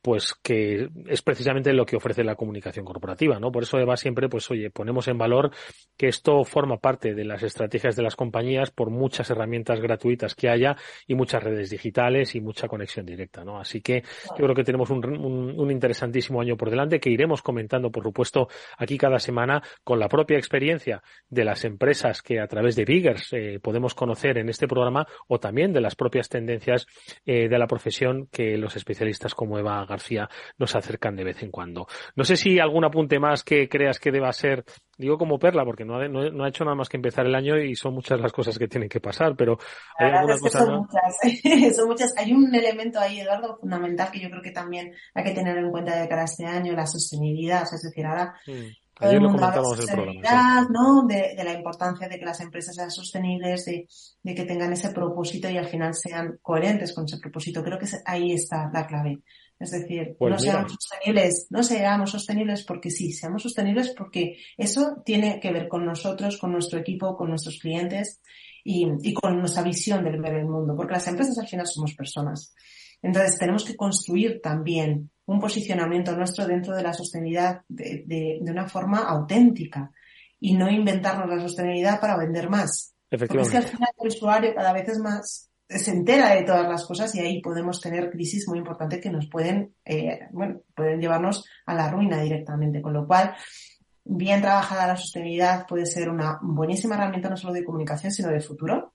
[0.06, 3.52] pues que es precisamente lo que ofrece la comunicación corporativa, ¿no?
[3.52, 5.50] Por eso Eva siempre, pues oye, ponemos en valor
[5.98, 10.48] que esto forma parte de las estrategias de las compañías por muchas herramientas gratuitas que
[10.48, 10.76] haya
[11.08, 13.60] y muchas redes digitales y mucha conexión directa, ¿no?
[13.60, 14.04] Así que
[14.38, 18.48] yo creo que tenemos un, un, interesantísimo año por delante que iremos comentando, por supuesto,
[18.78, 23.34] aquí cada semana con la propia experiencia de las empresas que a través de Biggers
[23.34, 26.86] eh, podemos conocer en este programa o también de las propias tendencias
[27.26, 31.50] eh, de la profesión que los especialistas como Eva García nos acercan de vez en
[31.50, 31.88] cuando.
[32.16, 34.64] No sé si algún apunte más que creas que deba ser,
[35.00, 37.58] digo como perla, porque no ha, no, ha hecho nada más que empezar el año
[37.58, 39.58] y son muchas las cosas que tienen que pasar, pero
[39.98, 42.14] hay alguna cosa son, muchas, son muchas.
[42.18, 45.72] Hay un elemento ahí, Eduardo, fundamental que yo creo que también hay que tener en
[45.72, 47.64] cuenta de cara a este año, la sostenibilidad.
[47.64, 48.85] Es decir, ahora mm.
[49.00, 51.06] Todo el mundo habla de sostenibilidad, ¿no?
[51.06, 53.88] De, la importancia de que las empresas sean sostenibles, de,
[54.24, 57.64] de, que tengan ese propósito y al final sean coherentes con ese propósito.
[57.64, 59.20] Creo que ahí está la clave.
[59.58, 64.98] Es decir, pues no seamos sostenibles, no seamos sostenibles porque sí, seamos sostenibles porque eso
[65.06, 68.22] tiene que ver con nosotros, con nuestro equipo, con nuestros clientes
[68.66, 71.94] y, y con nuestra visión del ver el mundo, porque las empresas al final somos
[71.94, 72.54] personas.
[73.06, 78.52] Entonces tenemos que construir también un posicionamiento nuestro dentro de la sostenibilidad de, de, de
[78.52, 79.92] una forma auténtica
[80.40, 82.96] y no inventarnos la sostenibilidad para vender más.
[83.10, 86.68] Porque es que al final el usuario cada vez es más se entera de todas
[86.68, 91.00] las cosas y ahí podemos tener crisis muy importantes que nos pueden, eh, bueno, pueden
[91.00, 92.82] llevarnos a la ruina directamente.
[92.82, 93.36] Con lo cual,
[94.04, 98.42] bien trabajada la sostenibilidad puede ser una buenísima herramienta no solo de comunicación, sino de
[98.42, 98.94] futuro.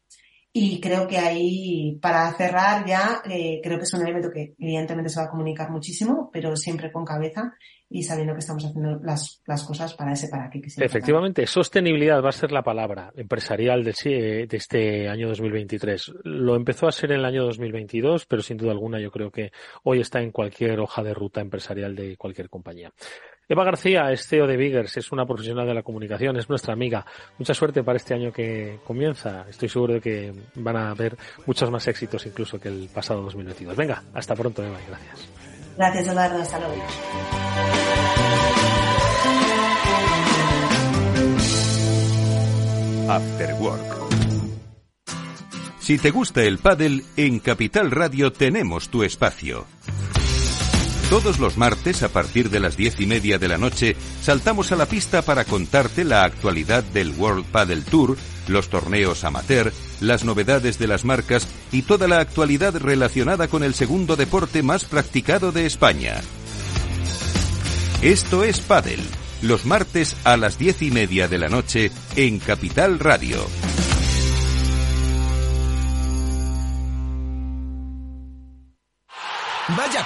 [0.53, 5.09] Y creo que ahí, para cerrar ya, eh, creo que es un elemento que evidentemente
[5.09, 7.55] se va a comunicar muchísimo, pero siempre con cabeza
[7.93, 10.63] y sabiendo que estamos haciendo las, las cosas para ese para qué.
[10.79, 16.13] Efectivamente, sostenibilidad va a ser la palabra empresarial de, de este año 2023.
[16.23, 19.51] Lo empezó a ser en el año 2022, pero sin duda alguna yo creo que
[19.83, 22.93] hoy está en cualquier hoja de ruta empresarial de cualquier compañía.
[23.49, 27.05] Eva García es CEO de Biggers, es una profesional de la comunicación, es nuestra amiga.
[27.37, 29.45] Mucha suerte para este año que comienza.
[29.51, 33.75] Estoy seguro de que van a haber muchos más éxitos incluso que el pasado 2022.
[33.75, 35.29] Venga, hasta pronto, Eva, y gracias.
[35.77, 36.39] Gracias, Eduardo.
[36.41, 37.80] Hasta luego.
[43.09, 44.01] After Work.
[45.81, 49.67] Si te gusta el pádel, en Capital Radio tenemos tu espacio.
[51.11, 54.77] Todos los martes, a partir de las diez y media de la noche, saltamos a
[54.77, 60.79] la pista para contarte la actualidad del World Padel Tour, los torneos amateur, las novedades
[60.79, 65.67] de las marcas y toda la actualidad relacionada con el segundo deporte más practicado de
[65.67, 66.21] España.
[68.03, 69.01] Esto es Padel,
[69.43, 73.47] los martes a las diez y media de la noche en Capital Radio.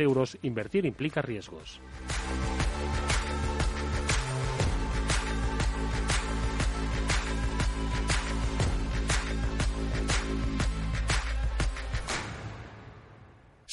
[0.00, 0.38] euros.
[0.42, 1.80] Invertir implica riesgos.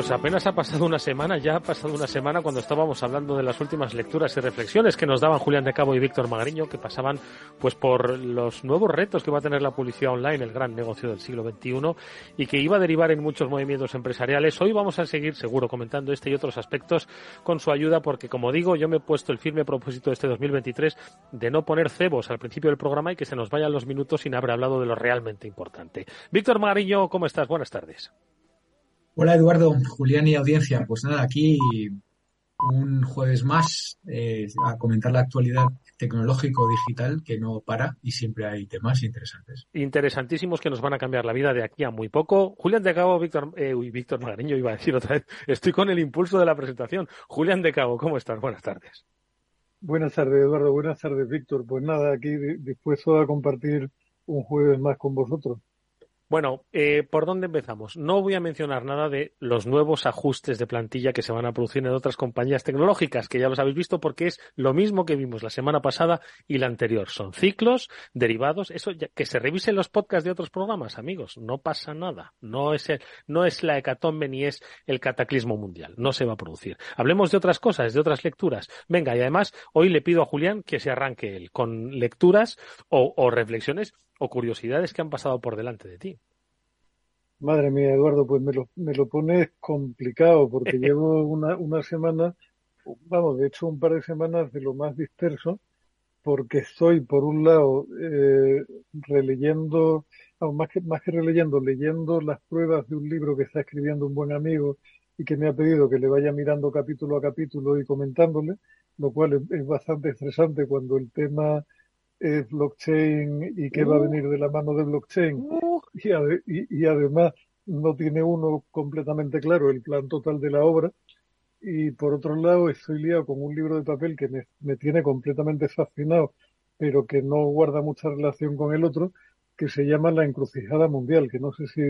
[0.00, 3.42] Pues apenas ha pasado una semana, ya ha pasado una semana cuando estábamos hablando de
[3.42, 6.78] las últimas lecturas y reflexiones que nos daban Julián de Cabo y Víctor Magariño, que
[6.78, 7.18] pasaban
[7.58, 11.10] pues por los nuevos retos que va a tener la publicidad online, el gran negocio
[11.10, 11.94] del siglo XXI,
[12.38, 14.58] y que iba a derivar en muchos movimientos empresariales.
[14.62, 17.06] Hoy vamos a seguir, seguro, comentando este y otros aspectos
[17.42, 20.28] con su ayuda, porque como digo, yo me he puesto el firme propósito de este
[20.28, 20.96] 2023
[21.32, 24.22] de no poner cebos al principio del programa y que se nos vayan los minutos
[24.22, 26.06] sin haber hablado de lo realmente importante.
[26.30, 27.46] Víctor Magariño, ¿cómo estás?
[27.48, 28.10] Buenas tardes.
[29.14, 30.84] Hola Eduardo, Julián y audiencia.
[30.86, 31.58] Pues nada, aquí
[32.72, 35.64] un jueves más eh, a comentar la actualidad
[35.96, 39.66] tecnológico-digital que no para y siempre hay temas interesantes.
[39.72, 42.54] Interesantísimos que nos van a cambiar la vida de aquí a muy poco.
[42.56, 45.90] Julián de Cabo, Víctor, eh, uy, Víctor Magariño iba a decir otra vez, estoy con
[45.90, 47.08] el impulso de la presentación.
[47.28, 48.40] Julián de Cabo, ¿cómo estás?
[48.40, 49.04] Buenas tardes.
[49.80, 50.72] Buenas tardes, Eduardo.
[50.72, 51.64] Buenas tardes, Víctor.
[51.66, 53.90] Pues nada, aquí dispuesto a compartir
[54.26, 55.58] un jueves más con vosotros.
[56.30, 57.96] Bueno, eh, ¿por dónde empezamos?
[57.96, 61.52] No voy a mencionar nada de los nuevos ajustes de plantilla que se van a
[61.52, 65.16] producir en otras compañías tecnológicas, que ya los habéis visto porque es lo mismo que
[65.16, 67.08] vimos la semana pasada y la anterior.
[67.08, 71.36] Son ciclos, derivados, eso que se revisen los podcasts de otros programas, amigos.
[71.36, 72.32] No pasa nada.
[72.40, 72.86] No es,
[73.26, 75.94] no es la hecatombe ni es el cataclismo mundial.
[75.96, 76.76] No se va a producir.
[76.94, 78.68] Hablemos de otras cosas, de otras lecturas.
[78.86, 82.56] Venga, y además hoy le pido a Julián que se arranque él con lecturas
[82.88, 86.18] o reflexiones o curiosidades que han pasado por delante de ti.
[87.40, 92.36] Madre mía, Eduardo, pues me lo, me lo pones complicado porque llevo una, una semana,
[93.06, 95.58] vamos, de hecho un par de semanas de lo más disperso
[96.22, 100.04] porque estoy, por un lado, eh, releyendo,
[100.38, 104.14] más, que, más que releyendo, leyendo las pruebas de un libro que está escribiendo un
[104.14, 104.76] buen amigo
[105.16, 108.56] y que me ha pedido que le vaya mirando capítulo a capítulo y comentándole,
[108.98, 111.64] lo cual es bastante estresante cuando el tema
[112.20, 114.02] es blockchain y qué va a uh.
[114.02, 115.36] venir de la mano de blockchain.
[115.36, 115.80] Uh.
[115.94, 117.32] Y, además
[117.66, 120.92] no tiene uno completamente claro el plan total de la obra.
[121.62, 124.28] Y por otro lado, estoy liado con un libro de papel que
[124.60, 126.34] me, tiene completamente fascinado,
[126.78, 129.12] pero que no guarda mucha relación con el otro,
[129.56, 131.82] que se llama La Encrucijada Mundial, que no sé si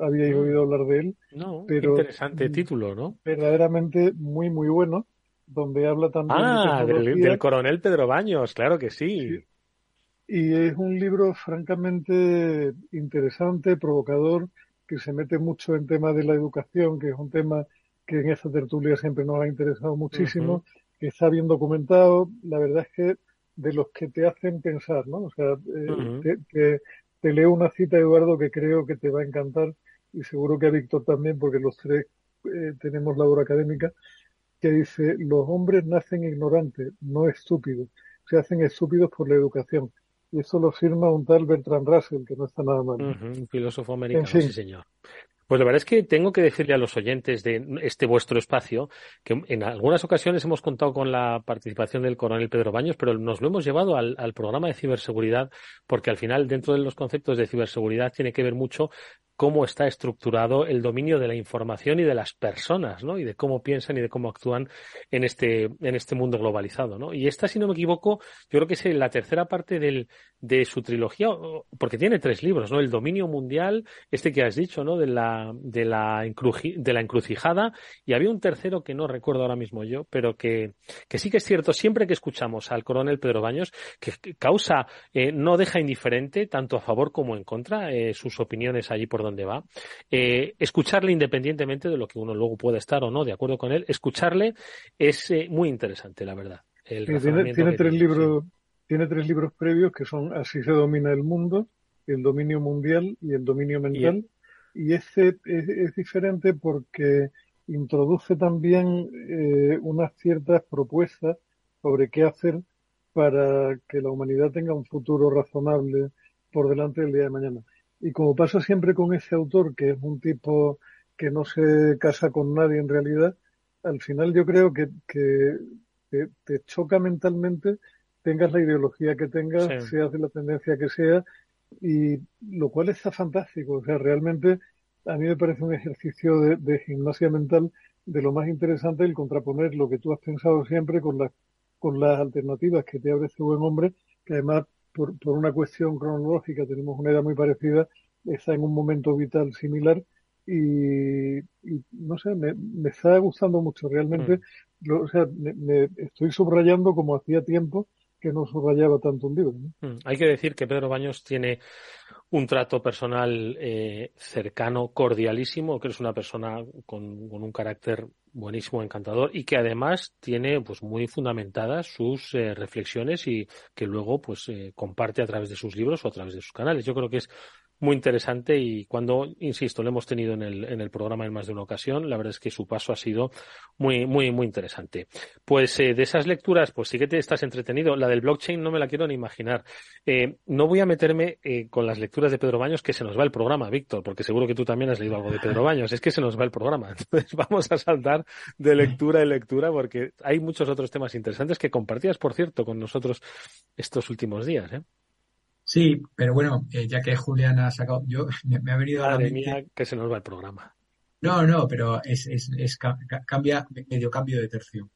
[0.00, 0.38] habíais mm.
[0.38, 1.16] oído hablar de él.
[1.32, 3.18] No, pero interesante título, ¿no?
[3.22, 5.06] Verdaderamente muy, muy bueno,
[5.46, 9.44] donde habla también ah, del, coronel Pedro Baños, claro que sí.
[10.30, 14.50] Y es un libro francamente interesante, provocador,
[14.86, 17.66] que se mete mucho en tema de la educación, que es un tema
[18.06, 20.64] que en esta tertulia siempre nos ha interesado muchísimo,
[21.00, 22.30] que está bien documentado.
[22.42, 23.16] La verdad es que
[23.56, 25.24] de los que te hacen pensar, ¿no?
[25.24, 26.80] O sea, eh,
[27.20, 29.74] te, leo una cita, Eduardo, que creo que te va a encantar
[30.12, 32.06] y seguro que a Víctor también, porque los tres
[32.44, 33.92] eh, tenemos la obra académica,
[34.60, 37.88] que dice, los hombres nacen ignorantes, no estúpidos,
[38.28, 39.90] se hacen estúpidos por la educación.
[40.30, 43.00] Y eso lo firma un tal Bertrand Russell, que no está nada mal.
[43.00, 44.84] un filósofo americano, sí, señor.
[45.48, 48.90] Pues la verdad es que tengo que decirle a los oyentes de este vuestro espacio
[49.24, 53.40] que en algunas ocasiones hemos contado con la participación del coronel Pedro Baños, pero nos
[53.40, 55.50] lo hemos llevado al, al, programa de ciberseguridad
[55.86, 58.90] porque al final dentro de los conceptos de ciberseguridad tiene que ver mucho
[59.38, 63.18] cómo está estructurado el dominio de la información y de las personas, ¿no?
[63.18, 64.68] Y de cómo piensan y de cómo actúan
[65.12, 67.14] en este, en este mundo globalizado, ¿no?
[67.14, 68.18] Y esta, si no me equivoco,
[68.50, 70.08] yo creo que es la tercera parte del,
[70.40, 71.28] de su trilogía,
[71.78, 72.80] porque tiene tres libros, ¿no?
[72.80, 74.96] El dominio mundial, este que has dicho, ¿no?
[74.96, 77.72] De la, de la, de la encrucijada,
[78.04, 80.72] y había un tercero que no recuerdo ahora mismo yo, pero que,
[81.08, 83.70] que sí que es cierto, siempre que escuchamos al coronel Pedro Baños,
[84.00, 88.90] que causa, eh, no deja indiferente, tanto a favor como en contra, eh, sus opiniones
[88.90, 89.64] allí por dónde va,
[90.10, 93.72] eh, escucharle independientemente de lo que uno luego pueda estar o no de acuerdo con
[93.72, 94.54] él, escucharle
[94.98, 96.60] es eh, muy interesante, la verdad.
[96.84, 98.44] tiene, tres libros,
[98.86, 101.68] tiene tres libros previos que son Así se domina el mundo,
[102.06, 104.24] el dominio mundial y el dominio mental.
[104.74, 107.30] Y, este es, diferente porque
[107.66, 111.36] introduce también eh, unas ciertas propuestas
[111.82, 112.60] sobre qué hacer
[113.12, 116.10] para que la humanidad tenga un futuro razonable
[116.52, 117.60] por delante del día de mañana.
[118.00, 120.78] Y como pasa siempre con ese autor, que es un tipo
[121.16, 123.36] que no se casa con nadie en realidad,
[123.82, 125.56] al final yo creo que, que
[126.44, 127.78] te, choca mentalmente,
[128.22, 131.24] tengas la ideología que tengas, seas de la tendencia que sea,
[131.80, 133.74] y lo cual está fantástico.
[133.74, 134.60] O sea, realmente
[135.06, 137.72] a mí me parece un ejercicio de, de gimnasia mental
[138.06, 141.32] de lo más interesante el contraponer lo que tú has pensado siempre con las
[141.78, 144.64] con las alternativas que te abre este buen hombre, que además
[144.98, 147.88] por, por una cuestión cronológica, tenemos una edad muy parecida,
[148.24, 150.02] está en un momento vital similar
[150.44, 151.40] y,
[151.92, 154.40] no sé, me, me, está gustando mucho realmente.
[154.80, 154.92] Mm.
[154.92, 157.86] o sea, me, estoy subrayando como hacía tiempo
[158.20, 159.52] que no subrayaba tanto un libro.
[159.80, 159.98] Mm.
[160.04, 161.60] Hay que decir que Pedro Baños tiene
[162.30, 168.06] un trato personal eh, cercano, cordialísimo, que es una persona con, con, un carácter
[168.38, 174.20] buenísimo, encantador y que además tiene pues muy fundamentadas sus eh, reflexiones y que luego
[174.20, 176.84] pues eh, comparte a través de sus libros o a través de sus canales.
[176.84, 177.28] Yo creo que es
[177.80, 181.46] muy interesante y cuando, insisto, lo hemos tenido en el, en el programa en más
[181.46, 183.30] de una ocasión, la verdad es que su paso ha sido
[183.76, 185.08] muy, muy, muy interesante.
[185.44, 187.96] Pues eh, de esas lecturas, pues sí que te estás entretenido.
[187.96, 189.64] La del blockchain no me la quiero ni imaginar.
[190.04, 193.18] Eh, no voy a meterme eh, con las lecturas de Pedro Baños, que se nos
[193.18, 195.92] va el programa, Víctor, porque seguro que tú también has leído algo de Pedro Baños.
[195.92, 196.90] Es que se nos va el programa.
[196.98, 198.24] Entonces vamos a saltar
[198.56, 202.78] de lectura en lectura porque hay muchos otros temas interesantes que compartías, por cierto, con
[202.78, 203.22] nosotros
[203.76, 204.72] estos últimos días.
[204.72, 204.82] ¿eh?
[205.68, 208.26] Sí, pero bueno, eh, ya que Julián ha sacado, yo
[208.62, 209.34] me, ha venido a la mente...
[209.34, 210.74] mía, que se nos va el programa.
[211.20, 214.88] No, no, pero es, es, es cambia, medio cambio de tercio.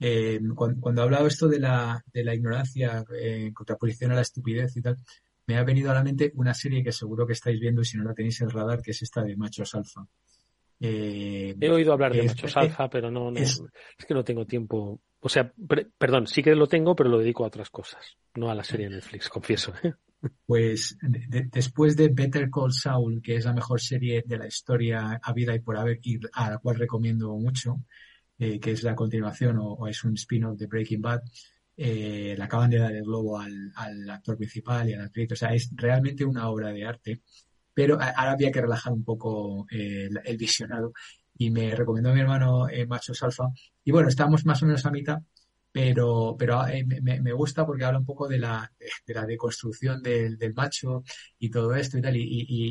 [0.00, 4.22] Eh, cuando, ha hablado esto de la, de la ignorancia eh, en contraposición a la
[4.22, 4.96] estupidez y tal,
[5.46, 7.96] me ha venido a la mente una serie que seguro que estáis viendo y si
[7.96, 10.04] no la tenéis en el radar, que es esta de Machos Alfa.
[10.80, 13.62] He oído hablar de Machos Alfa, pero no, es,
[14.04, 15.00] que no tengo tiempo.
[15.20, 15.52] O sea,
[15.96, 18.88] perdón, sí que lo tengo, pero lo dedico a otras cosas, no a la serie
[18.88, 19.72] de Netflix, confieso.
[20.46, 20.98] Pues
[21.52, 25.54] después de Better Call Saul, que es la mejor serie de la historia a vida
[25.54, 27.84] y por haber, y a la cual recomiendo mucho,
[28.38, 31.22] eh, que es la continuación o, es un spin-off de Breaking Bad,
[31.76, 33.72] eh, le acaban de dar el globo al,
[34.10, 35.32] actor principal y al actriz.
[35.32, 37.22] O sea, es realmente una obra de arte.
[37.72, 40.92] Pero ahora había que relajar un poco eh, el, visionado
[41.36, 43.44] y me recomendó mi hermano Machos Alfa.
[43.84, 45.18] Y bueno, estamos más o menos a mitad
[45.78, 48.68] pero, pero eh, me, gusta porque habla un poco de la,
[49.06, 51.04] de la deconstrucción del, del macho
[51.38, 52.26] y todo esto y tal, y,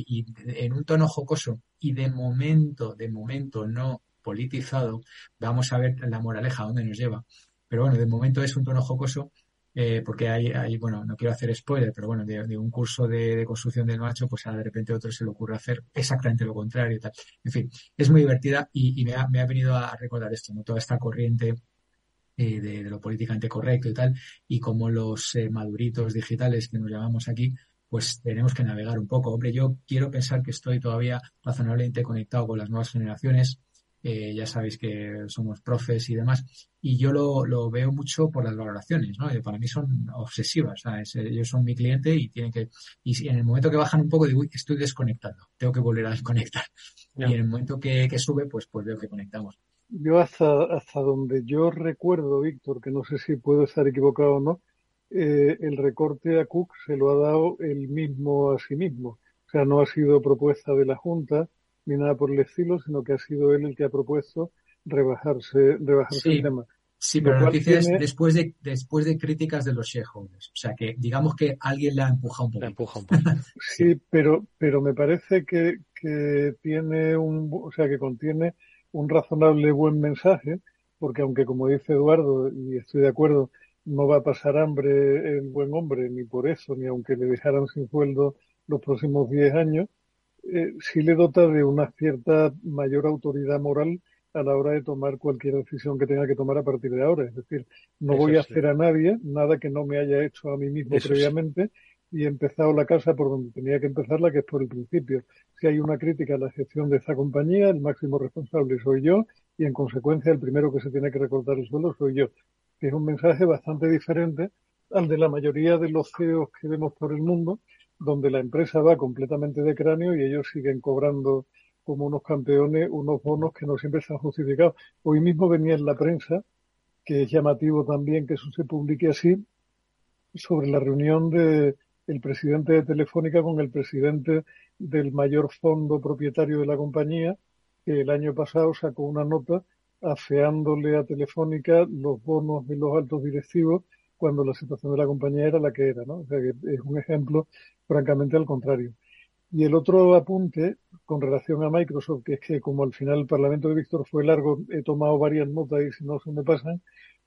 [0.06, 5.00] y, en un tono jocoso y de momento, de momento no politizado,
[5.40, 7.24] vamos a ver la moraleja, dónde nos lleva.
[7.70, 9.32] Pero bueno, de momento es un tono jocoso
[9.74, 13.46] eh, porque hay, bueno, no quiero hacer spoiler, pero bueno, de, un curso de, de,
[13.46, 16.54] construcción del macho, pues a de repente a otro se le ocurre hacer exactamente lo
[16.54, 17.14] contrario y tal.
[17.44, 20.54] En fin, es muy divertida y, me, ha, me, ha, venido a recordar esto.
[20.66, 21.54] Toda esta corriente
[22.40, 24.14] eh, de, lo políticamente correcto y tal,
[24.48, 27.56] y como los eh, maduritos digitales que nos llamamos aquí,
[27.90, 29.32] pues tenemos que navegar un poco.
[29.34, 33.60] Hombre, yo quiero pensar que estoy todavía razonablemente conectado con las nuevas generaciones.
[34.04, 36.46] Eh, ya sabéis que somos profes y demás,
[36.80, 39.28] y yo lo, lo veo mucho por las valoraciones, ¿no?
[39.42, 41.16] para mí son obsesivas, ¿sabes?
[41.16, 42.70] ellos son mi cliente y tienen que,
[43.04, 46.12] y en el momento que bajan un poco digo, estoy desconectando, tengo que volver a
[46.12, 46.66] desconectar.
[47.16, 49.58] Y en el momento que, que sube, pues, pues veo que conectamos.
[49.90, 54.40] Yo hasta, hasta donde yo recuerdo, Víctor, que no sé si puedo estar equivocado o
[54.40, 54.62] no,
[55.10, 59.20] eh, el recorte a Cook se lo ha dado él mismo a sí mismo.
[59.48, 61.48] O sea, no ha sido propuesta de la Junta
[61.86, 64.52] ni nada por el estilo, sino que ha sido él el que ha propuesto
[64.84, 66.66] rebajarse, rebajarse el tema.
[67.00, 70.50] Sí, pero la noticia es después de, después de críticas de los shareholders.
[70.50, 72.66] O sea, que digamos que alguien la empuja un poco.
[72.66, 73.22] empuja un poco.
[73.60, 78.56] sí, pero, pero me parece que, que tiene un, o sea, que contiene
[78.92, 80.60] un razonable buen mensaje,
[81.00, 83.50] porque aunque como dice Eduardo, y estoy de acuerdo,
[83.86, 87.68] no va a pasar hambre el buen hombre, ni por eso, ni aunque le dejaran
[87.68, 88.36] sin sueldo
[88.68, 89.88] los próximos 10 años,
[90.52, 94.02] eh, sí le dota de una cierta mayor autoridad moral
[94.34, 97.26] a la hora de tomar cualquier decisión que tenga que tomar a partir de ahora.
[97.26, 97.66] Es decir,
[98.00, 100.98] no voy a hacer a nadie nada que no me haya hecho a mí mismo
[101.04, 101.72] previamente
[102.12, 105.24] y he empezado la casa por donde tenía que empezarla, que es por el principio.
[105.60, 109.26] Si hay una crítica a la gestión de esta compañía, el máximo responsable soy yo
[109.58, 112.30] y en consecuencia el primero que se tiene que recortar el suelo soy yo.
[112.80, 114.52] es un mensaje bastante diferente
[114.92, 117.60] al de la mayoría de los CEOs que vemos por el mundo,
[118.00, 121.46] donde la empresa va completamente de cráneo y ellos siguen cobrando
[121.84, 124.76] como unos campeones unos bonos que no siempre están justificados.
[125.04, 126.44] Hoy mismo venía en la prensa,
[127.06, 129.36] que es llamativo también que eso se publique así,
[130.36, 131.76] sobre la reunión de,
[132.08, 134.44] el presidente de Telefónica con el presidente
[134.80, 137.38] del mayor fondo propietario de la compañía,
[137.86, 139.64] que el año pasado sacó una nota
[140.02, 143.84] afeándole a Telefónica los bonos de los altos directivos
[144.18, 146.16] cuando la situación de la compañía era la que era, ¿no?
[146.18, 147.48] O sea que es un ejemplo
[147.88, 148.94] francamente al contrario.
[149.52, 153.28] Y el otro apunte con relación a Microsoft, que es que como al final el
[153.28, 156.82] Parlamento de Víctor fue largo, he tomado varias notas y si no se me pasan,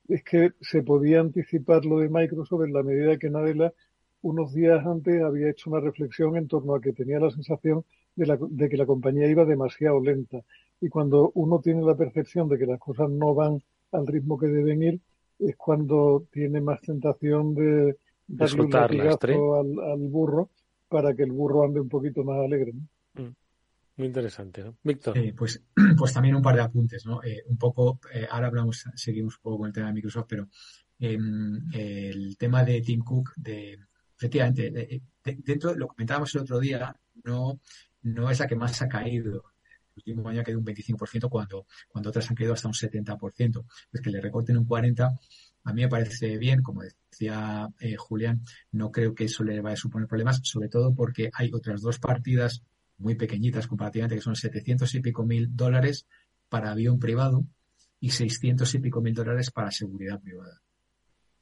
[0.08, 3.72] es que se podía anticipar lo de Microsoft en la medida que Nadella
[4.22, 7.84] unos días antes había hecho una reflexión en torno a que tenía la sensación
[8.16, 10.40] de, que la compañía iba demasiado lenta.
[10.80, 13.62] Y cuando uno tiene la percepción de que las cosas no van
[13.92, 15.00] al ritmo que deben ir,
[15.38, 17.96] es cuando tiene más tentación de
[18.26, 20.50] darle un latigazo al, burro
[20.88, 22.72] para que el burro ande un poquito más alegre.
[23.14, 23.28] Mm.
[23.96, 24.76] Muy interesante, ¿no?
[24.82, 25.14] Víctor.
[25.36, 25.62] pues,
[25.98, 27.22] pues también un par de apuntes, ¿no?
[27.22, 30.48] Eh, un poco, eh, ahora hablamos, seguimos un poco con el tema de Microsoft, pero
[30.98, 33.78] em, el tema de Tim Cook, de,
[34.20, 36.94] efectivamente, dentro, lo comentábamos el otro día,
[37.24, 37.58] no,
[38.02, 39.44] no es la que más ha caído.
[39.96, 43.64] El último año ha caído un 25% cuando, cuando otras han caído hasta un 70%.
[43.92, 45.18] Es que le recorten un 40%,
[45.64, 48.42] A mí me parece bien, como decía eh, Julián,
[48.72, 51.98] no creo que eso le vaya a suponer problemas, sobre todo porque hay otras dos
[51.98, 52.62] partidas
[52.98, 56.06] muy pequeñitas comparativamente, que son 700 y pico mil dólares
[56.50, 57.46] para avión privado
[58.00, 60.60] y 600 y pico mil dólares para seguridad privada.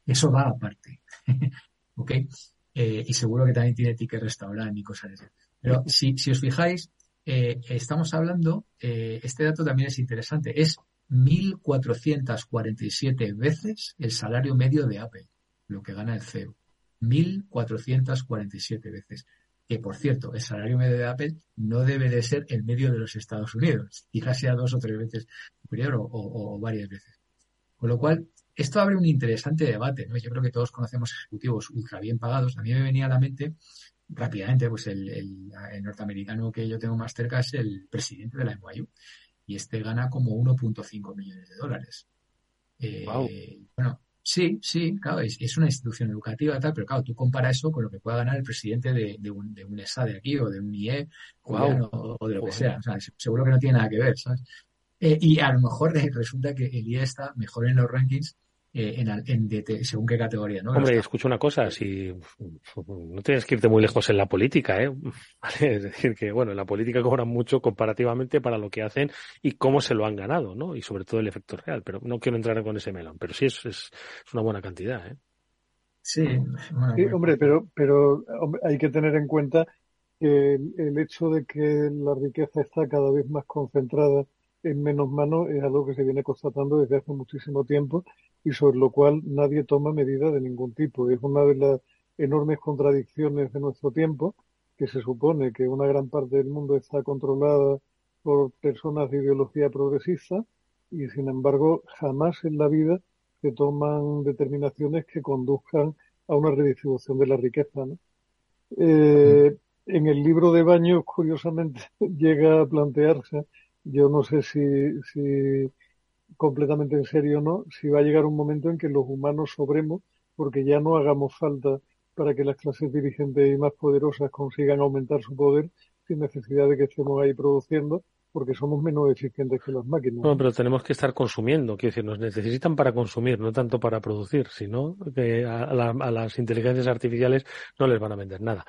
[0.06, 1.00] Eso va aparte.
[1.96, 2.12] ¿Ok?
[2.80, 5.24] Eh, y seguro que también tiene ticket restaurante y cosas así.
[5.60, 6.92] Pero si, si os fijáis,
[7.26, 10.76] eh, estamos hablando, eh, este dato también es interesante, es
[11.10, 15.26] 1.447 veces el salario medio de Apple,
[15.66, 16.54] lo que gana el CEO.
[17.00, 19.26] 1.447 veces.
[19.66, 23.00] Que, por cierto, el salario medio de Apple no debe de ser el medio de
[23.00, 25.26] los Estados Unidos, quizás sea dos o tres veces
[25.60, 27.18] superior o, o varias veces.
[27.76, 30.16] Con lo cual, esto abre un interesante debate, ¿no?
[30.16, 32.58] Yo creo que todos conocemos ejecutivos ultra bien pagados.
[32.58, 33.54] A mí me venía a la mente
[34.08, 35.48] rápidamente, pues el, el,
[35.80, 38.88] norteamericano que yo tengo más cerca es el presidente de la NYU
[39.46, 42.08] y este gana como 1.5 millones de dólares.
[42.80, 43.06] Eh,
[43.76, 47.84] bueno, sí, sí, claro, es, una institución educativa tal, pero claro, tú compara eso con
[47.84, 50.58] lo que pueda ganar el presidente de, un, de un ESA de aquí o de
[50.58, 51.08] un IE
[51.42, 52.78] o, de lo que sea.
[52.78, 54.42] O sea, seguro que no tiene nada que ver, ¿sabes?
[54.98, 58.36] Eh, y a lo mejor resulta que el IE está mejor en los rankings
[58.74, 60.72] eh, en, según qué categoría, ¿no?
[60.72, 62.12] Hombre, escucha una cosa, si
[62.76, 64.92] no tienes que irte muy lejos en la política, ¿eh?
[65.60, 69.10] Es decir, que bueno, en la política cobran mucho comparativamente para lo que hacen
[69.40, 70.76] y cómo se lo han ganado, ¿no?
[70.76, 73.46] Y sobre todo el efecto real, pero no quiero entrar con ese melón, pero sí
[73.46, 73.90] es, es,
[74.34, 75.16] una buena cantidad, ¿eh?
[76.02, 76.26] Sí,
[77.12, 78.24] hombre, pero, pero
[78.62, 79.66] hay que tener en cuenta
[80.18, 84.24] que el hecho de que la riqueza está cada vez más concentrada
[84.62, 88.04] en menos manos es algo que se viene constatando desde hace muchísimo tiempo
[88.44, 91.10] y sobre lo cual nadie toma medidas de ningún tipo.
[91.10, 91.80] Es una de las
[92.16, 94.34] enormes contradicciones de nuestro tiempo,
[94.76, 97.78] que se supone que una gran parte del mundo está controlada
[98.22, 100.44] por personas de ideología progresista
[100.90, 103.00] y sin embargo jamás en la vida
[103.42, 105.94] se toman determinaciones que conduzcan
[106.28, 107.86] a una redistribución de la riqueza.
[108.76, 113.46] Eh, en el libro de Baños, curiosamente, llega a plantearse
[113.90, 114.60] yo no sé si,
[115.12, 115.72] si
[116.36, 119.52] completamente en serio o no, si va a llegar un momento en que los humanos
[119.56, 120.02] sobremos
[120.36, 121.80] porque ya no hagamos falta
[122.14, 125.70] para que las clases dirigentes y más poderosas consigan aumentar su poder
[126.06, 128.02] sin necesidad de que estemos ahí produciendo,
[128.32, 130.22] porque somos menos eficientes que las máquinas.
[130.22, 134.00] No, pero tenemos que estar consumiendo, quiero decir, nos necesitan para consumir, no tanto para
[134.00, 137.44] producir, sino que a, a, las inteligencias artificiales
[137.78, 138.64] no les van a vender nada.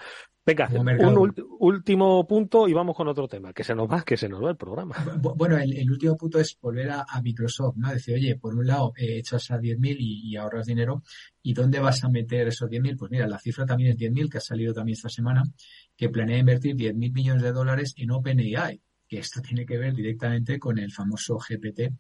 [0.50, 4.28] Venga, un último punto y vamos con otro tema, que se nos va, que se
[4.28, 4.96] nos va el programa.
[5.36, 7.92] Bueno, el, último punto es volver a, Microsoft, ¿no?
[7.92, 11.04] Decir, oye, por un lado, eh, echas a 10.000 y, y ahorras dinero,
[11.44, 12.98] ¿y dónde vas a meter esos 10.000?
[12.98, 15.44] Pues mira, la cifra también es 10.000, que ha salido también esta semana,
[15.96, 20.60] que planea invertir 10.000 millones de dólares en OpenAI, que esto tiene que ver directamente
[20.60, 21.92] con el famoso GPT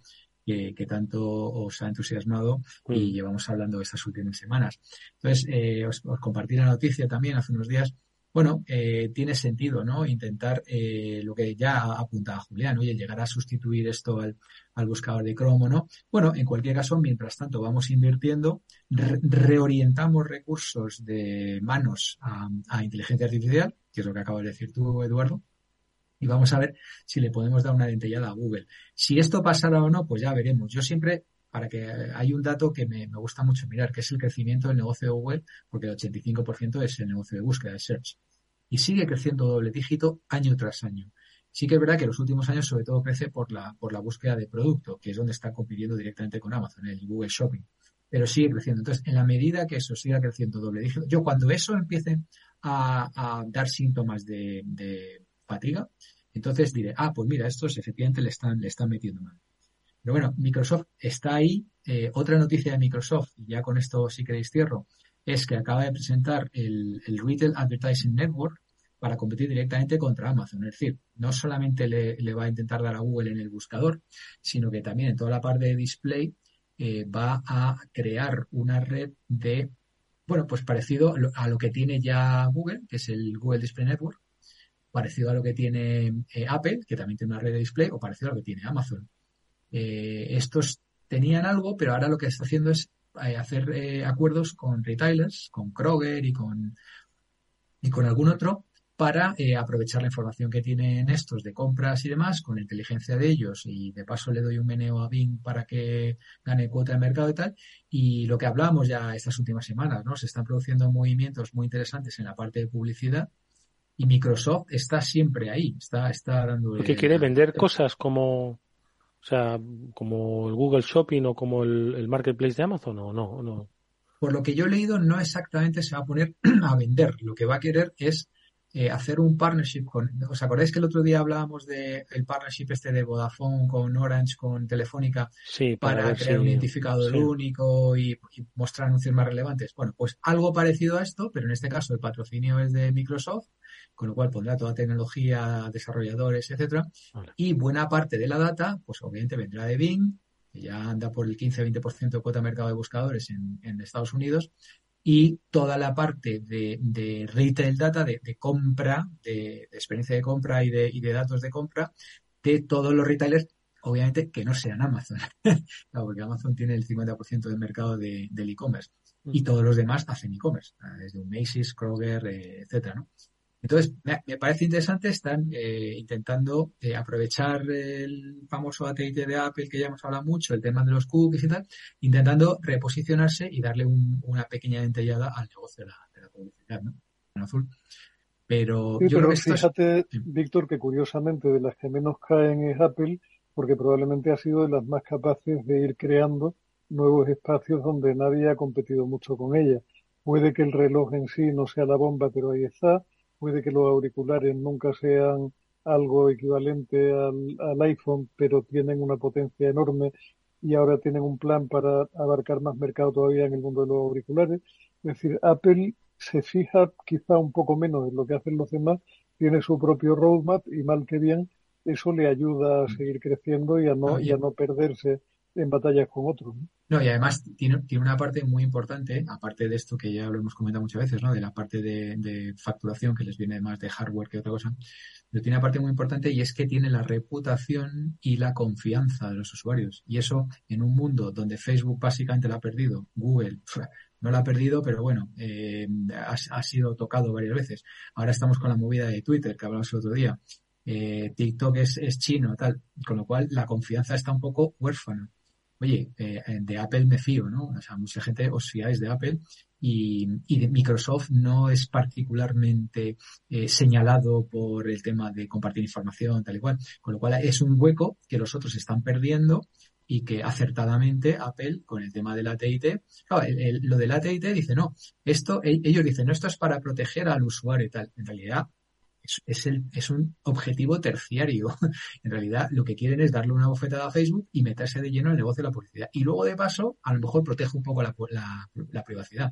[0.45, 3.14] que, tanto os ha entusiasmado y mm.
[3.14, 4.80] llevamos hablando estas últimas semanas.
[5.16, 7.93] Entonces, eh, os, os, compartí la noticia también hace unos días
[8.32, 10.05] bueno, eh, tiene sentido, ¿no?
[10.05, 14.38] Intentar eh, lo que ya apuntaba Julián, oye, llegar a sustituir esto al,
[14.88, 15.88] buscador de Chrome, ¿no?
[16.12, 23.76] Bueno, en cualquier caso, mientras tanto vamos invirtiendo, reorientamos recursos de manos a, inteligencia artificial,
[23.91, 25.41] que es lo que acabas de decir tú, Eduardo,
[26.20, 28.67] y vamos a ver si le podemos dar una dentellada a Google.
[28.93, 30.72] Si esto pasará o no, pues ya veremos.
[30.72, 34.17] Yo siempre para que hay un dato que me, gusta mucho mirar, que es el
[34.17, 38.17] crecimiento del negocio de Google, porque el 85% es el negocio de búsqueda, de search.
[38.70, 41.11] Y sigue creciendo doble dígito año tras año.
[41.51, 43.99] Sí que es verdad que los últimos años sobre todo crece por la, por la
[43.99, 47.61] búsqueda de producto, que es donde está compitiendo directamente con Amazon, el Google Shopping.
[48.07, 48.82] Pero sigue creciendo.
[48.82, 52.20] Entonces, en la medida que eso siga creciendo doble dígito, yo cuando eso empiece
[52.61, 55.89] a, dar síntomas de, de, fatiga,
[56.33, 59.37] entonces diré, ah, pues mira, estos efectivamente le están, le están metiendo mal.
[60.01, 61.65] Pero bueno, Microsoft está ahí.
[61.85, 64.87] Eh, otra noticia de Microsoft, y ya con esto si queréis cierro,
[65.25, 68.61] es que acaba de presentar el, Retail Advertising Network
[68.99, 70.63] para competir directamente contra Amazon.
[70.65, 74.01] Es decir, no solamente le, va a intentar dar a Google en el buscador,
[74.41, 76.33] sino que también en toda la parte de display
[76.77, 79.69] eh, va a crear una red de,
[80.27, 84.19] bueno, pues parecido a lo que tiene ya Google, que es el Google Display Network,
[84.99, 87.99] parecido a lo que tiene eh, Apple, que también tiene una red de display, o
[87.99, 89.07] parecido a lo que tiene Amazon.
[89.71, 92.89] Eh, estos tenían algo, pero ahora lo que está haciendo es
[93.23, 96.75] eh, hacer acuerdos con retailers, con Kroger y con,
[97.81, 98.65] y con algún otro
[98.97, 103.63] para aprovechar la información que tienen estos de compras y demás, con inteligencia de ellos,
[103.65, 107.29] y de paso le doy un meneo a Bing para que gane cuota de mercado
[107.29, 107.55] y tal.
[107.89, 110.17] Y lo que hablábamos ya estas últimas semanas, ¿no?
[110.17, 113.29] Se están produciendo movimientos muy interesantes en la parte de publicidad,
[113.99, 116.77] y Microsoft está siempre ahí, está, está dando.
[116.77, 118.59] Porque quiere vender cosas como O
[119.21, 119.59] sea,
[119.93, 123.67] como el Google Shopping o como el, el Marketplace de Amazon o no, no.
[124.21, 126.33] Por lo que yo he leído, no exactamente se va a poner
[126.63, 127.15] a vender.
[127.19, 128.29] Lo que va a querer es
[128.71, 130.09] eh, hacer un partnership con.
[130.29, 134.37] ¿Os acordáis que el otro día hablábamos del el partnership este de Vodafone con Orange,
[134.37, 139.73] con Telefónica, sí, para, crear un identificador único y, y, mostrar anuncios más relevantes?
[139.75, 143.47] Bueno, pues algo parecido a esto, pero en este caso el patrocinio es de Microsoft,
[143.99, 147.33] con lo cual pondrá toda tecnología, desarrolladores, etcétera, vale.
[147.35, 150.17] y buena parte de la data, pues obviamente vendrá de Bing,
[150.53, 154.13] que ya anda por el 15-20% de cuota de mercado de buscadores en, en Estados
[154.13, 154.51] Unidos,
[155.03, 160.21] y toda la parte de, de retail data, de, de compra, de, de, experiencia de
[160.21, 161.91] compra y de, y de datos de compra
[162.41, 163.47] de todos los retailers,
[163.81, 168.49] obviamente que no sean Amazon, claro, porque Amazon tiene el 50% del mercado de, del
[168.49, 168.91] e-commerce
[169.25, 173.09] y todos los demás hacen e-commerce, desde un Macy's, Kroger, eh, etcétera, ¿no?
[173.62, 179.68] Entonces, me, me, parece interesante, están eh, intentando eh, aprovechar el famoso ATT de Apple
[179.68, 181.68] que ya hemos hablado mucho, el tema de los cookies y tal,
[181.99, 186.82] intentando reposicionarse y darle un, una pequeña dentellada al negocio de la, de la publicidad,
[186.82, 186.93] ¿no?
[187.36, 187.68] En azul.
[188.47, 190.05] Pero sí, yo pero creo que fíjate, es...
[190.26, 193.20] Víctor, que curiosamente de las que menos caen es Apple,
[193.53, 196.55] porque probablemente ha sido de las más capaces de ir creando
[196.89, 199.82] nuevos espacios donde nadie ha competido mucho con ella.
[200.24, 203.03] Puede que el reloj en sí no sea la bomba, pero ahí está
[203.39, 205.53] puede que los auriculares nunca sean
[205.85, 210.11] algo equivalente al, al, iPhone, pero tienen una potencia enorme
[210.61, 213.97] y ahora tienen un plan para abarcar más mercado todavía en el mundo de los
[213.97, 214.61] auriculares.
[215.03, 218.99] Es decir, Apple se fija quizá un poco menos en lo que hacen los demás,
[219.37, 221.49] tiene su propio roadmap y mal que bien
[221.85, 225.21] eso le ayuda a seguir creciendo y a no, y a no perderse
[225.60, 226.55] en batallas con otros.
[226.89, 227.01] ¿no?
[227.01, 230.55] Y además tiene, tiene una parte muy importante, aparte de esto que ya lo hemos
[230.55, 231.34] comentado muchas veces, ¿no?
[231.34, 234.76] De la parte de, de, facturación que les viene más de hardware que otra cosa,
[235.30, 239.30] pero tiene una parte muy importante y es que tiene la reputación y la confianza
[239.30, 240.03] de los usuarios.
[240.07, 243.60] Y eso en un mundo donde Facebook básicamente la ha perdido, Google
[244.22, 247.84] no la ha perdido, pero bueno, eh, ha, ha, sido tocado varias veces.
[248.16, 250.39] Ahora estamos con la movida de Twitter que hablamos el otro día.
[250.86, 255.30] Eh, TikTok es, es chino, tal, con lo cual la confianza está un poco huérfana
[255.80, 257.67] oye, eh, de Apple me fío, ¿no?
[257.67, 259.39] O sea, mucha gente os fiáis de Apple
[259.80, 260.27] y,
[260.59, 263.17] de Microsoft no es particularmente
[263.49, 266.77] eh, señalado por el tema de compartir información, tal y cual.
[267.01, 269.67] Con lo cual es un hueco que los otros están perdiendo
[270.05, 274.73] y que acertadamente Apple con el tema del AT&T, claro, el, lo del AT&T dice,
[274.73, 278.11] no, esto, ellos dicen, no, esto es para proteger al usuario y tal.
[278.15, 278.65] En realidad,
[279.30, 281.69] es, es, el, es un objetivo terciario.
[282.23, 285.30] en realidad, lo que quieren es darle una bofetada a Facebook y meterse de lleno
[285.30, 286.09] en el negocio de la publicidad.
[286.13, 289.51] Y luego, de paso, a lo mejor protege un poco la, la, la privacidad.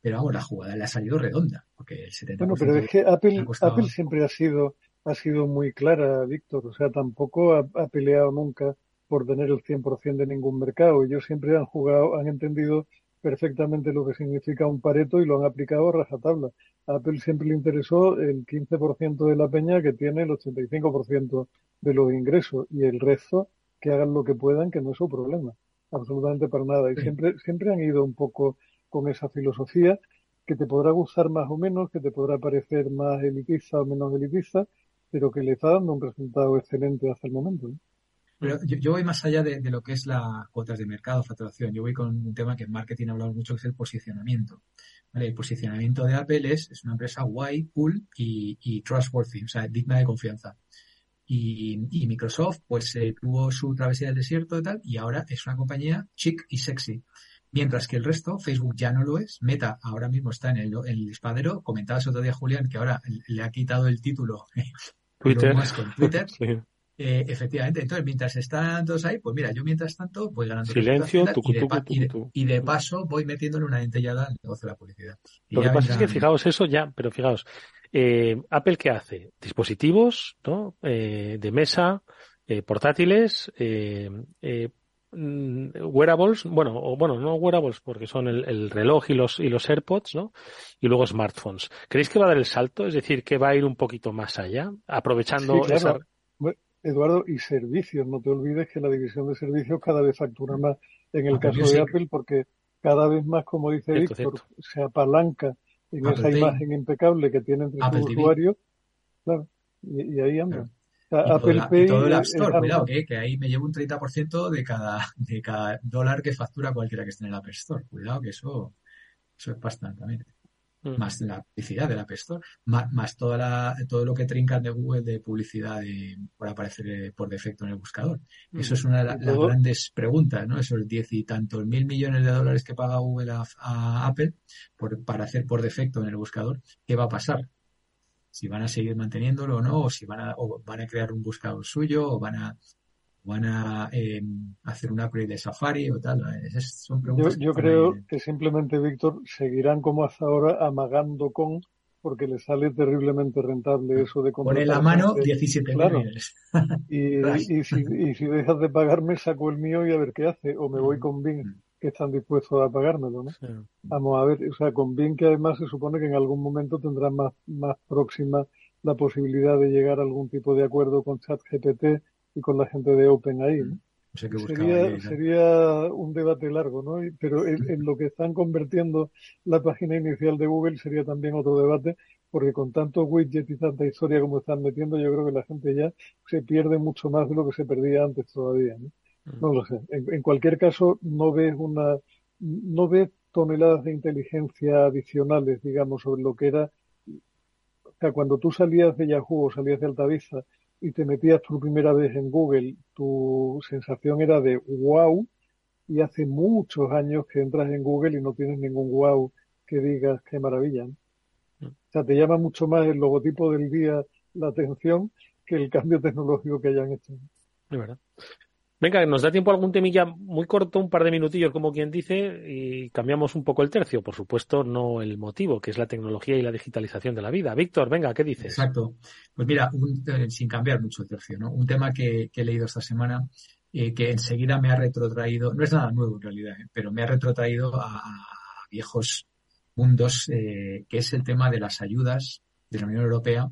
[0.00, 2.38] Pero vamos, la jugada le ha salido redonda, porque el 70%...
[2.38, 3.72] Bueno, pero es que Apple, costado...
[3.72, 6.66] Apple siempre ha sido, ha sido muy clara, Víctor.
[6.66, 8.76] O sea, tampoco ha, ha peleado nunca
[9.08, 11.04] por tener el 100% de ningún mercado.
[11.04, 12.86] Ellos siempre han jugado, han entendido
[13.26, 16.50] perfectamente lo que significa un pareto y lo han aplicado a rajatabla.
[16.86, 21.48] A Apple siempre le interesó el 15% de la peña que tiene el 85%
[21.80, 23.48] de los ingresos y el resto
[23.80, 25.52] que hagan lo que puedan, que no es su problema,
[25.90, 26.92] absolutamente para nada.
[26.92, 27.02] Y sí.
[27.02, 28.58] siempre, siempre han ido un poco
[28.88, 29.98] con esa filosofía
[30.46, 34.14] que te podrá gustar más o menos, que te podrá parecer más elitista o menos
[34.14, 34.68] elitista,
[35.10, 37.72] pero que le está dando un resultado excelente hasta el momento.
[38.38, 41.22] Pero yo, yo, voy más allá de, de, lo que es la cuotas de mercado,
[41.22, 41.72] facturación.
[41.72, 44.62] Yo voy con un tema que en marketing hablamos mucho, que es el posicionamiento.
[45.12, 45.28] ¿Vale?
[45.28, 49.66] El posicionamiento de Apple es, es una empresa guay, cool y, y, trustworthy, o sea,
[49.68, 50.56] digna de confianza.
[51.26, 55.46] Y, y Microsoft, pues, eh, tuvo su travesía del desierto y tal, y ahora es
[55.46, 57.02] una compañía chic y sexy.
[57.52, 59.38] Mientras que el resto, Facebook ya no lo es.
[59.40, 61.62] Meta ahora mismo está en el, en el espadero.
[61.62, 64.44] Comentabas otro día, Julián, que ahora le ha quitado el título
[65.18, 65.54] Twitter.
[65.74, 66.26] con Twitter.
[66.38, 66.60] sí.
[66.98, 71.26] Eh, efectivamente, entonces mientras están todos ahí, pues mira, yo mientras tanto voy ganando silencio
[71.26, 74.66] tucu, y, de, tucu, y, de, y, de, paso voy metiéndole una dentellada al negocio
[74.66, 75.18] de la publicidad.
[75.46, 77.44] Y Lo que pasa es que fijaos eso ya, pero fijaos,
[77.92, 79.30] eh, Apple qué hace?
[79.38, 80.76] Dispositivos, ¿no?
[80.82, 82.02] Eh, de mesa,
[82.46, 84.08] eh, portátiles, eh,
[85.12, 89.50] mm, wearables, bueno, o bueno, no wearables porque son el, el, reloj y los y
[89.50, 90.32] los AirPods, ¿no?
[90.80, 91.68] Y luego smartphones.
[91.88, 92.86] ¿Creéis que va a dar el salto?
[92.86, 95.76] Es decir, que va a ir un poquito más allá, aprovechando sí, claro.
[95.76, 95.98] esa
[96.86, 98.06] Eduardo, y servicios.
[98.06, 100.76] No te olvides que la división de servicios cada vez factura más
[101.12, 102.46] en el ah, caso de Apple porque
[102.80, 104.42] cada vez más, como dice cierto, Víctor, cierto.
[104.58, 105.56] se apalanca
[105.90, 106.38] en Apple esa TV.
[106.38, 108.20] imagen impecable que tiene entre Apple sus TV.
[108.20, 108.56] usuarios.
[109.24, 109.48] Claro,
[109.82, 110.68] y, y ahí anda.
[111.08, 111.34] Claro.
[111.34, 111.84] Apple todo, Pay.
[111.84, 115.06] Y todo el App Store, cuidado, que, que, ahí me llevo un 30% de cada,
[115.16, 117.84] de cada dólar que factura cualquiera que esté en el App Store.
[117.84, 118.74] Cuidado, que eso,
[119.38, 120.24] eso es bastante también.
[120.86, 120.98] Mm.
[120.98, 125.02] más la publicidad del App Store, más, toda la, todo lo que trincan de Google
[125.02, 125.82] de publicidad
[126.36, 128.20] por aparecer eh, por defecto en el buscador.
[128.52, 128.60] Mm.
[128.60, 130.58] Eso es una de las grandes preguntas, ¿no?
[130.58, 134.34] Esos diez y tantos mil millones de dólares que paga Google a, Apple
[134.76, 137.48] por, para hacer por defecto en el buscador, ¿qué va a pasar?
[138.30, 141.10] Si van a seguir manteniéndolo o no, o si van a, o van a crear
[141.12, 142.56] un buscador suyo, o van a
[143.26, 144.22] van a eh,
[144.64, 146.22] hacer un upgrade de Safari o tal.
[146.60, 151.60] son preguntas yo, creo que simplemente, Víctor, seguirán como hasta ahora amagando con
[152.00, 154.54] porque les sale terriblemente rentable eso de comprar.
[154.54, 156.02] Pone la mano 17 claro.
[156.88, 157.16] y,
[157.58, 160.56] y, si, y, si, dejas de pagarme, saco el mío y a ver qué hace.
[160.56, 161.00] O me voy mm.
[161.00, 161.54] con Bing, mm.
[161.80, 163.30] que están dispuestos a pagármelo, ¿no?
[163.82, 166.78] Vamos a ver, o sea, con Bing que además se supone que en algún momento
[166.78, 168.46] tendrán más, más próxima
[168.84, 172.02] la posibilidad de llegar a algún tipo de acuerdo con ChatGPT
[172.36, 173.62] y con la gente de OpenAI.
[173.62, 173.78] ¿no?
[174.16, 177.00] sería, sería un debate largo, ¿no?
[177.18, 179.10] Pero en, lo que están convirtiendo
[179.44, 181.96] la página inicial de Google sería también otro debate,
[182.30, 185.74] porque con tanto widget y tanta historia como están metiendo, yo creo que la gente
[185.74, 185.92] ya
[186.28, 188.90] se pierde mucho más de lo que se perdía antes todavía, ¿no?
[189.24, 189.40] Mm.
[189.40, 189.80] No lo sé.
[189.90, 191.96] En, cualquier caso, no ves una,
[192.40, 196.70] no ves toneladas de inteligencia adicionales, digamos, sobre lo que era,
[197.84, 200.44] o sea, cuando tú salías de Yahoo o salías de Altavista
[200.80, 205.26] y te metías por primera vez en Google, tu sensación era de wow,
[205.88, 209.32] y hace muchos años que entras en Google y no tienes ningún wow
[209.66, 210.84] que digas qué maravilla.
[210.84, 211.66] Mm.
[211.66, 214.04] O sea, te llama mucho más el logotipo del día
[214.34, 215.10] la atención
[215.44, 217.12] que el cambio tecnológico que hayan hecho.
[217.70, 217.98] De verdad.
[218.78, 222.44] Venga, nos da tiempo algún temilla muy corto, un par de minutillos, como quien dice,
[222.46, 224.02] y cambiamos un poco el tercio.
[224.02, 227.54] Por supuesto, no el motivo, que es la tecnología y la digitalización de la vida.
[227.54, 228.46] Víctor, venga, ¿qué dices?
[228.46, 228.96] Exacto.
[229.34, 229.70] Pues mira,
[230.08, 231.50] eh, sin cambiar mucho el tercio, ¿no?
[231.50, 233.26] Un tema que, he leído esta semana
[233.72, 236.66] eh, que enseguida me ha retrotraído, no es nada nuevo en realidad, ¿eh?
[236.70, 238.02] pero me ha retrotraído a,
[238.70, 239.26] viejos
[239.74, 243.48] mundos, que es el tema de las ayudas de la Unión Europea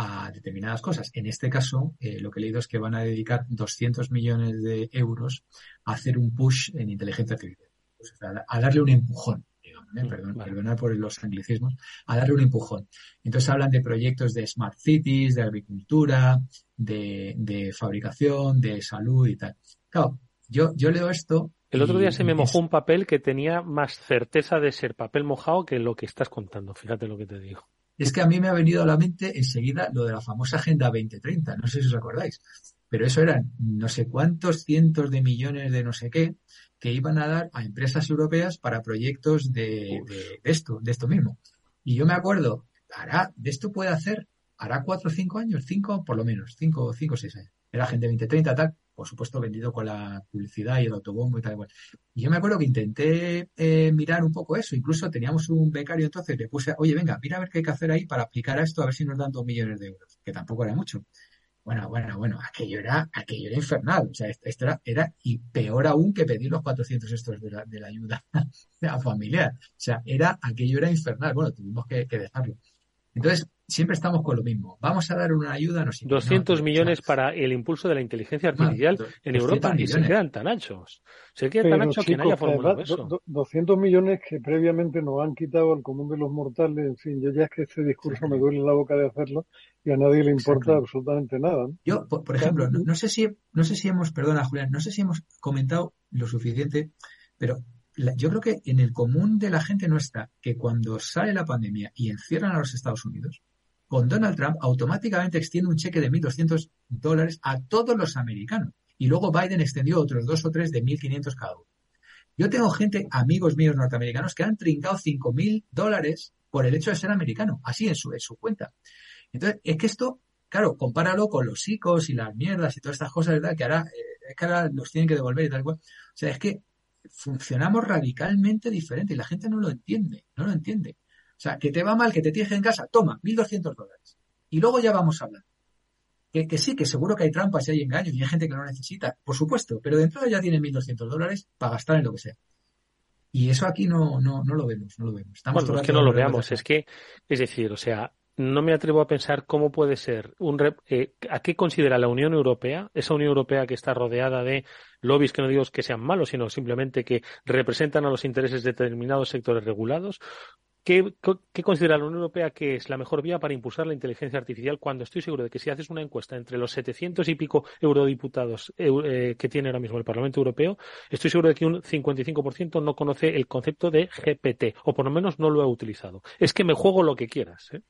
[0.00, 1.10] a determinadas cosas.
[1.12, 4.62] En este caso, eh, lo que he leído es que van a dedicar 200 millones
[4.62, 5.42] de euros
[5.84, 9.44] a hacer un push en inteligencia artificial, a, darle un empujón.
[9.60, 10.06] Digamos, ¿eh?
[10.08, 11.74] Perdón, por los anglicismos,
[12.06, 12.88] a darle un empujón.
[13.24, 16.40] Entonces hablan de proyectos de smart cities, de agricultura,
[16.76, 19.56] de, fabricación, de salud y tal.
[19.88, 23.60] Claro, yo, yo leo esto el otro día se me mojó un papel que tenía
[23.60, 26.72] más certeza de ser papel mojado que lo que estás contando.
[26.72, 27.68] Fíjate lo que te digo
[27.98, 30.56] es que a mí me ha venido a la mente enseguida lo de la famosa
[30.56, 32.40] Agenda 2030, no sé si os acordáis,
[32.88, 36.36] pero eso eran no sé cuántos cientos de millones de no sé qué
[36.78, 40.00] que iban a dar a empresas europeas para proyectos de,
[40.44, 41.38] esto, de esto mismo.
[41.82, 46.04] Y yo me acuerdo, hará, de esto puede hacer, hará cuatro o cinco años, cinco
[46.04, 47.52] por lo menos, cinco, cinco o seis años.
[47.72, 51.52] Era Agenda 2030, tal, por supuesto vendido con la publicidad y el autobombo y tal
[51.52, 51.68] igual.
[52.14, 56.06] Y yo me acuerdo que intenté eh, mirar un poco eso, incluso teníamos un becario
[56.06, 58.58] entonces, le puse, oye, venga, mira a ver qué hay que hacer ahí para aplicar
[58.58, 61.04] a esto, a ver si nos dan dos millones de euros, que tampoco era mucho.
[61.62, 65.86] Bueno, bueno, bueno, aquello era, aquello era infernal, o sea, esto era, era y peor
[65.86, 68.24] aún que pedir los 400 estos de la, de la ayuda
[69.04, 69.52] familiar.
[69.54, 72.56] O sea, era, aquello era infernal, bueno, tuvimos que dejarlo.
[73.18, 74.78] Entonces, siempre estamos con lo mismo.
[74.80, 76.06] Vamos a dar una ayuda, no sé.
[76.08, 80.48] 200 millones para el impulso de la inteligencia artificial en Europa y se quedan tan
[80.48, 81.02] anchos.
[81.34, 83.20] Se quedan tan anchos que haya formulado eso.
[83.26, 86.86] 200 millones que previamente nos han quitado al común de los mortales.
[86.86, 89.46] En fin, yo ya es que este discurso me duele la boca de hacerlo
[89.84, 91.66] y a nadie le importa absolutamente nada.
[91.84, 95.02] Yo, por, ejemplo, no, sé si, no sé si hemos, perdona Julián, no sé si
[95.02, 96.90] hemos comentado lo suficiente,
[97.36, 97.58] pero
[98.16, 101.44] yo creo que en el común de la gente no está que cuando sale la
[101.44, 103.42] pandemia y encierran a los Estados Unidos,
[103.88, 108.74] con Donald Trump automáticamente extiende un cheque de 1.200 dólares a todos los americanos.
[108.98, 111.66] Y luego Biden extendió otros dos o tres de 1.500 cada uno.
[112.36, 116.96] Yo tengo gente, amigos míos norteamericanos, que han trincado 5.000 dólares por el hecho de
[116.96, 118.72] ser americano, así en su, en su cuenta.
[119.32, 123.12] Entonces, es que esto, claro, compáralo con los psicos y las mierdas y todas estas
[123.12, 123.56] cosas, ¿verdad?
[123.56, 125.76] Que ahora, eh, es que ahora los tienen que devolver y tal cual.
[125.76, 125.80] O
[126.14, 126.62] sea, es que
[127.10, 130.96] funcionamos radicalmente diferente y la gente no lo entiende, no lo entiende.
[131.30, 134.18] O sea, que te va mal, que te tienes en casa, toma, 1.200 dólares.
[134.50, 135.44] Y luego ya vamos a hablar.
[136.30, 138.64] Que, sí, que seguro que hay trampas y hay engaños y hay gente que no
[138.64, 142.18] necesita, por supuesto, pero dentro de ya tiene 1.200 dólares para gastar en lo que
[142.18, 142.34] sea.
[143.32, 145.38] Y eso aquí no, no, no lo vemos, no lo vemos.
[145.38, 146.86] Estamos bueno, es que no lo veamos, es que,
[147.28, 151.40] es decir, o sea, no me atrevo a pensar cómo puede ser un eh, a
[151.40, 154.64] qué considera la Unión Europea, esa Unión Europea que está rodeada de
[155.00, 158.72] lobbies que no digo que sean malos, sino simplemente que representan a los intereses de
[158.72, 160.20] determinados sectores regulados,
[160.84, 161.12] ¿Qué,
[161.52, 164.78] ¿Qué, considera la Unión Europea que es la mejor vía para impulsar la inteligencia artificial
[164.78, 168.72] cuando estoy seguro de que si haces una encuesta entre los 700 y pico eurodiputados
[168.78, 170.78] eh, que tiene ahora mismo el Parlamento Europeo,
[171.10, 175.10] estoy seguro de que un 55% no conoce el concepto de GPT o por lo
[175.10, 176.22] menos no lo ha utilizado.
[176.38, 177.68] Es que me juego lo que quieras.
[177.74, 177.82] ¿eh?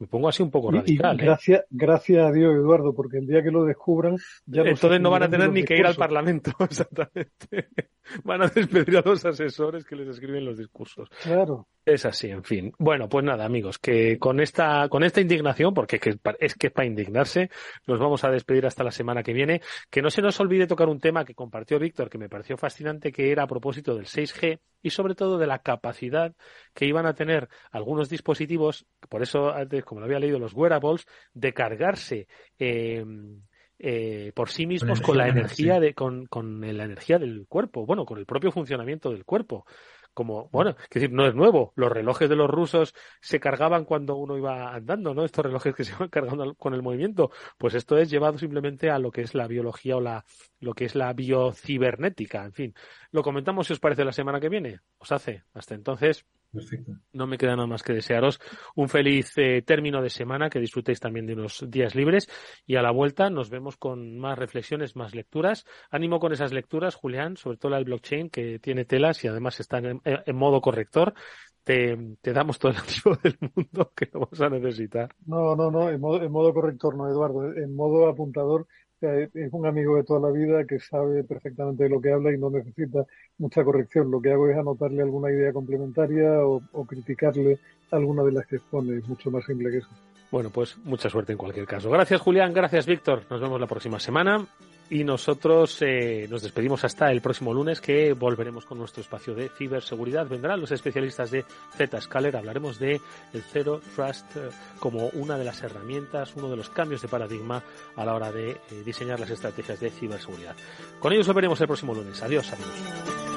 [0.00, 1.16] Me pongo así un poco radical.
[1.16, 1.24] Y, ¿eh?
[1.26, 5.24] gracias, gracias a Dios, Eduardo, porque el día que lo descubran, ya Entonces no van
[5.24, 7.68] a tener ni que ir al Parlamento, exactamente.
[8.24, 11.10] Van a despedir a los asesores que les escriben los discursos.
[11.22, 11.68] Claro.
[11.84, 12.72] Es así, en fin.
[12.78, 16.68] Bueno, pues nada, amigos, que con esta, con esta indignación, porque es que es que
[16.68, 17.50] es para indignarse,
[17.86, 19.60] nos vamos a despedir hasta la semana que viene.
[19.90, 23.12] Que no se nos olvide tocar un tema que compartió Víctor, que me pareció fascinante,
[23.12, 26.34] que era a propósito del 6G y sobre todo de la capacidad
[26.74, 31.06] que iban a tener algunos dispositivos, por eso antes, como lo había leído, los wearables,
[31.34, 32.28] de cargarse
[32.58, 33.04] eh,
[33.78, 38.04] eh, por sí mismos con, la energía de, con, con la energía del cuerpo, bueno,
[38.04, 39.64] con el propio funcionamiento del cuerpo
[40.20, 41.72] como, bueno, es decir, no es nuevo.
[41.76, 45.24] Los relojes de los rusos se cargaban cuando uno iba andando, ¿no?
[45.24, 47.30] Estos relojes que se van cargando con el movimiento.
[47.56, 50.26] Pues esto es llevado simplemente a lo que es la biología o la,
[50.58, 52.44] lo que es la biocibernética.
[52.44, 52.74] En fin,
[53.12, 54.80] lo comentamos si os parece la semana que viene.
[54.98, 55.44] Os hace.
[55.54, 56.26] Hasta entonces.
[56.52, 56.92] Perfecto.
[57.12, 58.40] No me queda nada más que desearos
[58.74, 62.28] un feliz eh, término de semana, que disfrutéis también de unos días libres
[62.66, 65.64] y a la vuelta nos vemos con más reflexiones, más lecturas.
[65.90, 69.60] Ánimo con esas lecturas, Julián, sobre todo la del blockchain, que tiene telas y además
[69.60, 71.14] está en, modo corrector.
[71.62, 75.14] Te, damos todo el del mundo que vamos a necesitar.
[75.26, 78.66] No, no, no, en modo, en modo corrector no, Eduardo, en modo apuntador
[79.02, 82.38] es un amigo de toda la vida que sabe perfectamente de lo que habla y
[82.38, 83.04] no necesita
[83.38, 84.10] mucha corrección.
[84.10, 87.58] Lo que hago es anotarle alguna idea complementaria o, criticarle
[87.90, 88.98] alguna de las que expone.
[88.98, 89.88] Es mucho más simple que eso.
[90.30, 91.90] Bueno, pues mucha suerte en cualquier caso.
[91.90, 92.52] Gracias, Julián.
[92.52, 93.22] Gracias, Víctor.
[93.30, 94.46] Nos vemos la próxima semana.
[94.92, 99.48] Y nosotros eh, nos despedimos hasta el próximo lunes que volveremos con nuestro espacio de
[99.48, 100.26] ciberseguridad.
[100.26, 101.44] Vendrán los especialistas de
[101.78, 102.36] Zscaler.
[102.36, 103.00] Hablaremos de
[103.32, 104.48] el Zero Trust eh,
[104.80, 107.62] como una de las herramientas, uno de los cambios de paradigma
[107.94, 110.56] a la hora de eh, diseñar las estrategias de ciberseguridad.
[110.98, 112.20] Con ellos volveremos el próximo lunes.
[112.20, 113.29] Adiós, amigos.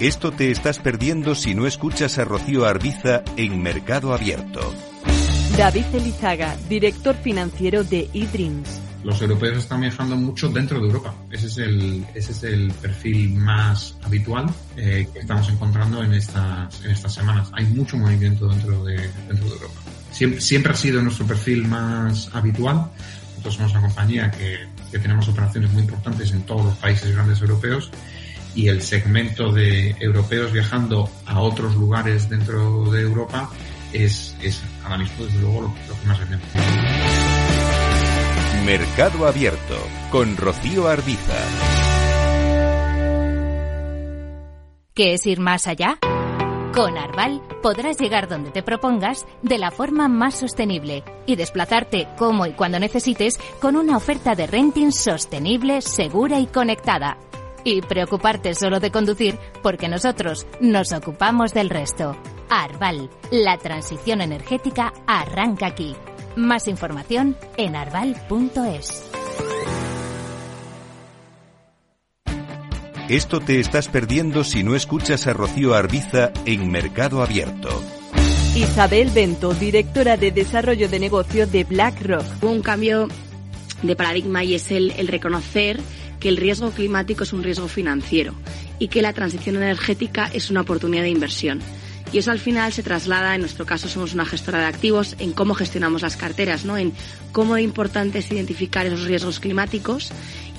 [0.00, 4.74] Esto te estás perdiendo si no escuchas a Rocío Arbiza en Mercado Abierto.
[5.58, 8.80] David Elizaga, director financiero de eDreams.
[9.04, 11.14] Los europeos están viajando mucho dentro de Europa.
[11.30, 14.46] Ese es el, ese es el perfil más habitual
[14.78, 17.50] eh, que estamos encontrando en estas, en estas semanas.
[17.52, 18.96] Hay mucho movimiento dentro de,
[19.28, 19.80] dentro de Europa.
[20.12, 22.90] Siempre, siempre ha sido nuestro perfil más habitual.
[23.32, 27.38] Nosotros somos una compañía que, que tenemos operaciones muy importantes en todos los países grandes
[27.42, 27.90] europeos
[28.54, 33.50] y el segmento de europeos viajando a otros lugares dentro de Europa
[33.92, 36.46] es, es ahora mismo desde luego lo, que más vendemos.
[38.64, 39.76] Mercado Abierto
[40.10, 41.36] con Rocío Arbiza.
[44.94, 45.98] ¿Qué es ir más allá?
[46.74, 52.46] Con Arval podrás llegar donde te propongas de la forma más sostenible y desplazarte como
[52.46, 57.16] y cuando necesites con una oferta de renting sostenible, segura y conectada
[57.64, 62.16] y preocuparte solo de conducir porque nosotros nos ocupamos del resto.
[62.48, 65.94] Arval, la transición energética arranca aquí.
[66.36, 69.10] Más información en arval.es.
[73.10, 77.68] Esto te estás perdiendo si no escuchas a Rocío Arbiza en Mercado Abierto.
[78.54, 82.24] Isabel Bento, directora de Desarrollo de Negocio de BlackRock.
[82.42, 83.08] Un cambio
[83.82, 85.80] de paradigma y es el, el reconocer
[86.20, 88.34] que el riesgo climático es un riesgo financiero
[88.78, 91.60] y que la transición energética es una oportunidad de inversión.
[92.12, 95.32] Y eso al final se traslada, en nuestro caso somos una gestora de activos, en
[95.32, 96.76] cómo gestionamos las carteras, ¿no?
[96.76, 96.92] en
[97.32, 100.10] cómo importante es identificar esos riesgos climáticos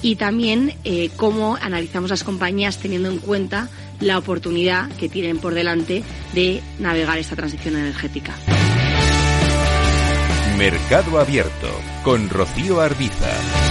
[0.01, 5.53] y también eh, cómo analizamos las compañías teniendo en cuenta la oportunidad que tienen por
[5.53, 6.03] delante
[6.33, 8.33] de navegar esta transición energética.
[10.57, 11.69] Mercado Abierto
[12.03, 13.70] con Rocío Arbiza.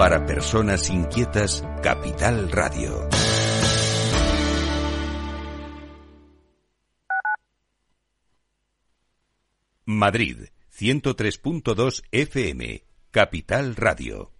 [0.00, 3.06] Para personas inquietas, Capital Radio.
[9.84, 12.82] Madrid, 103.2 FM.
[13.10, 14.39] Capital Radio.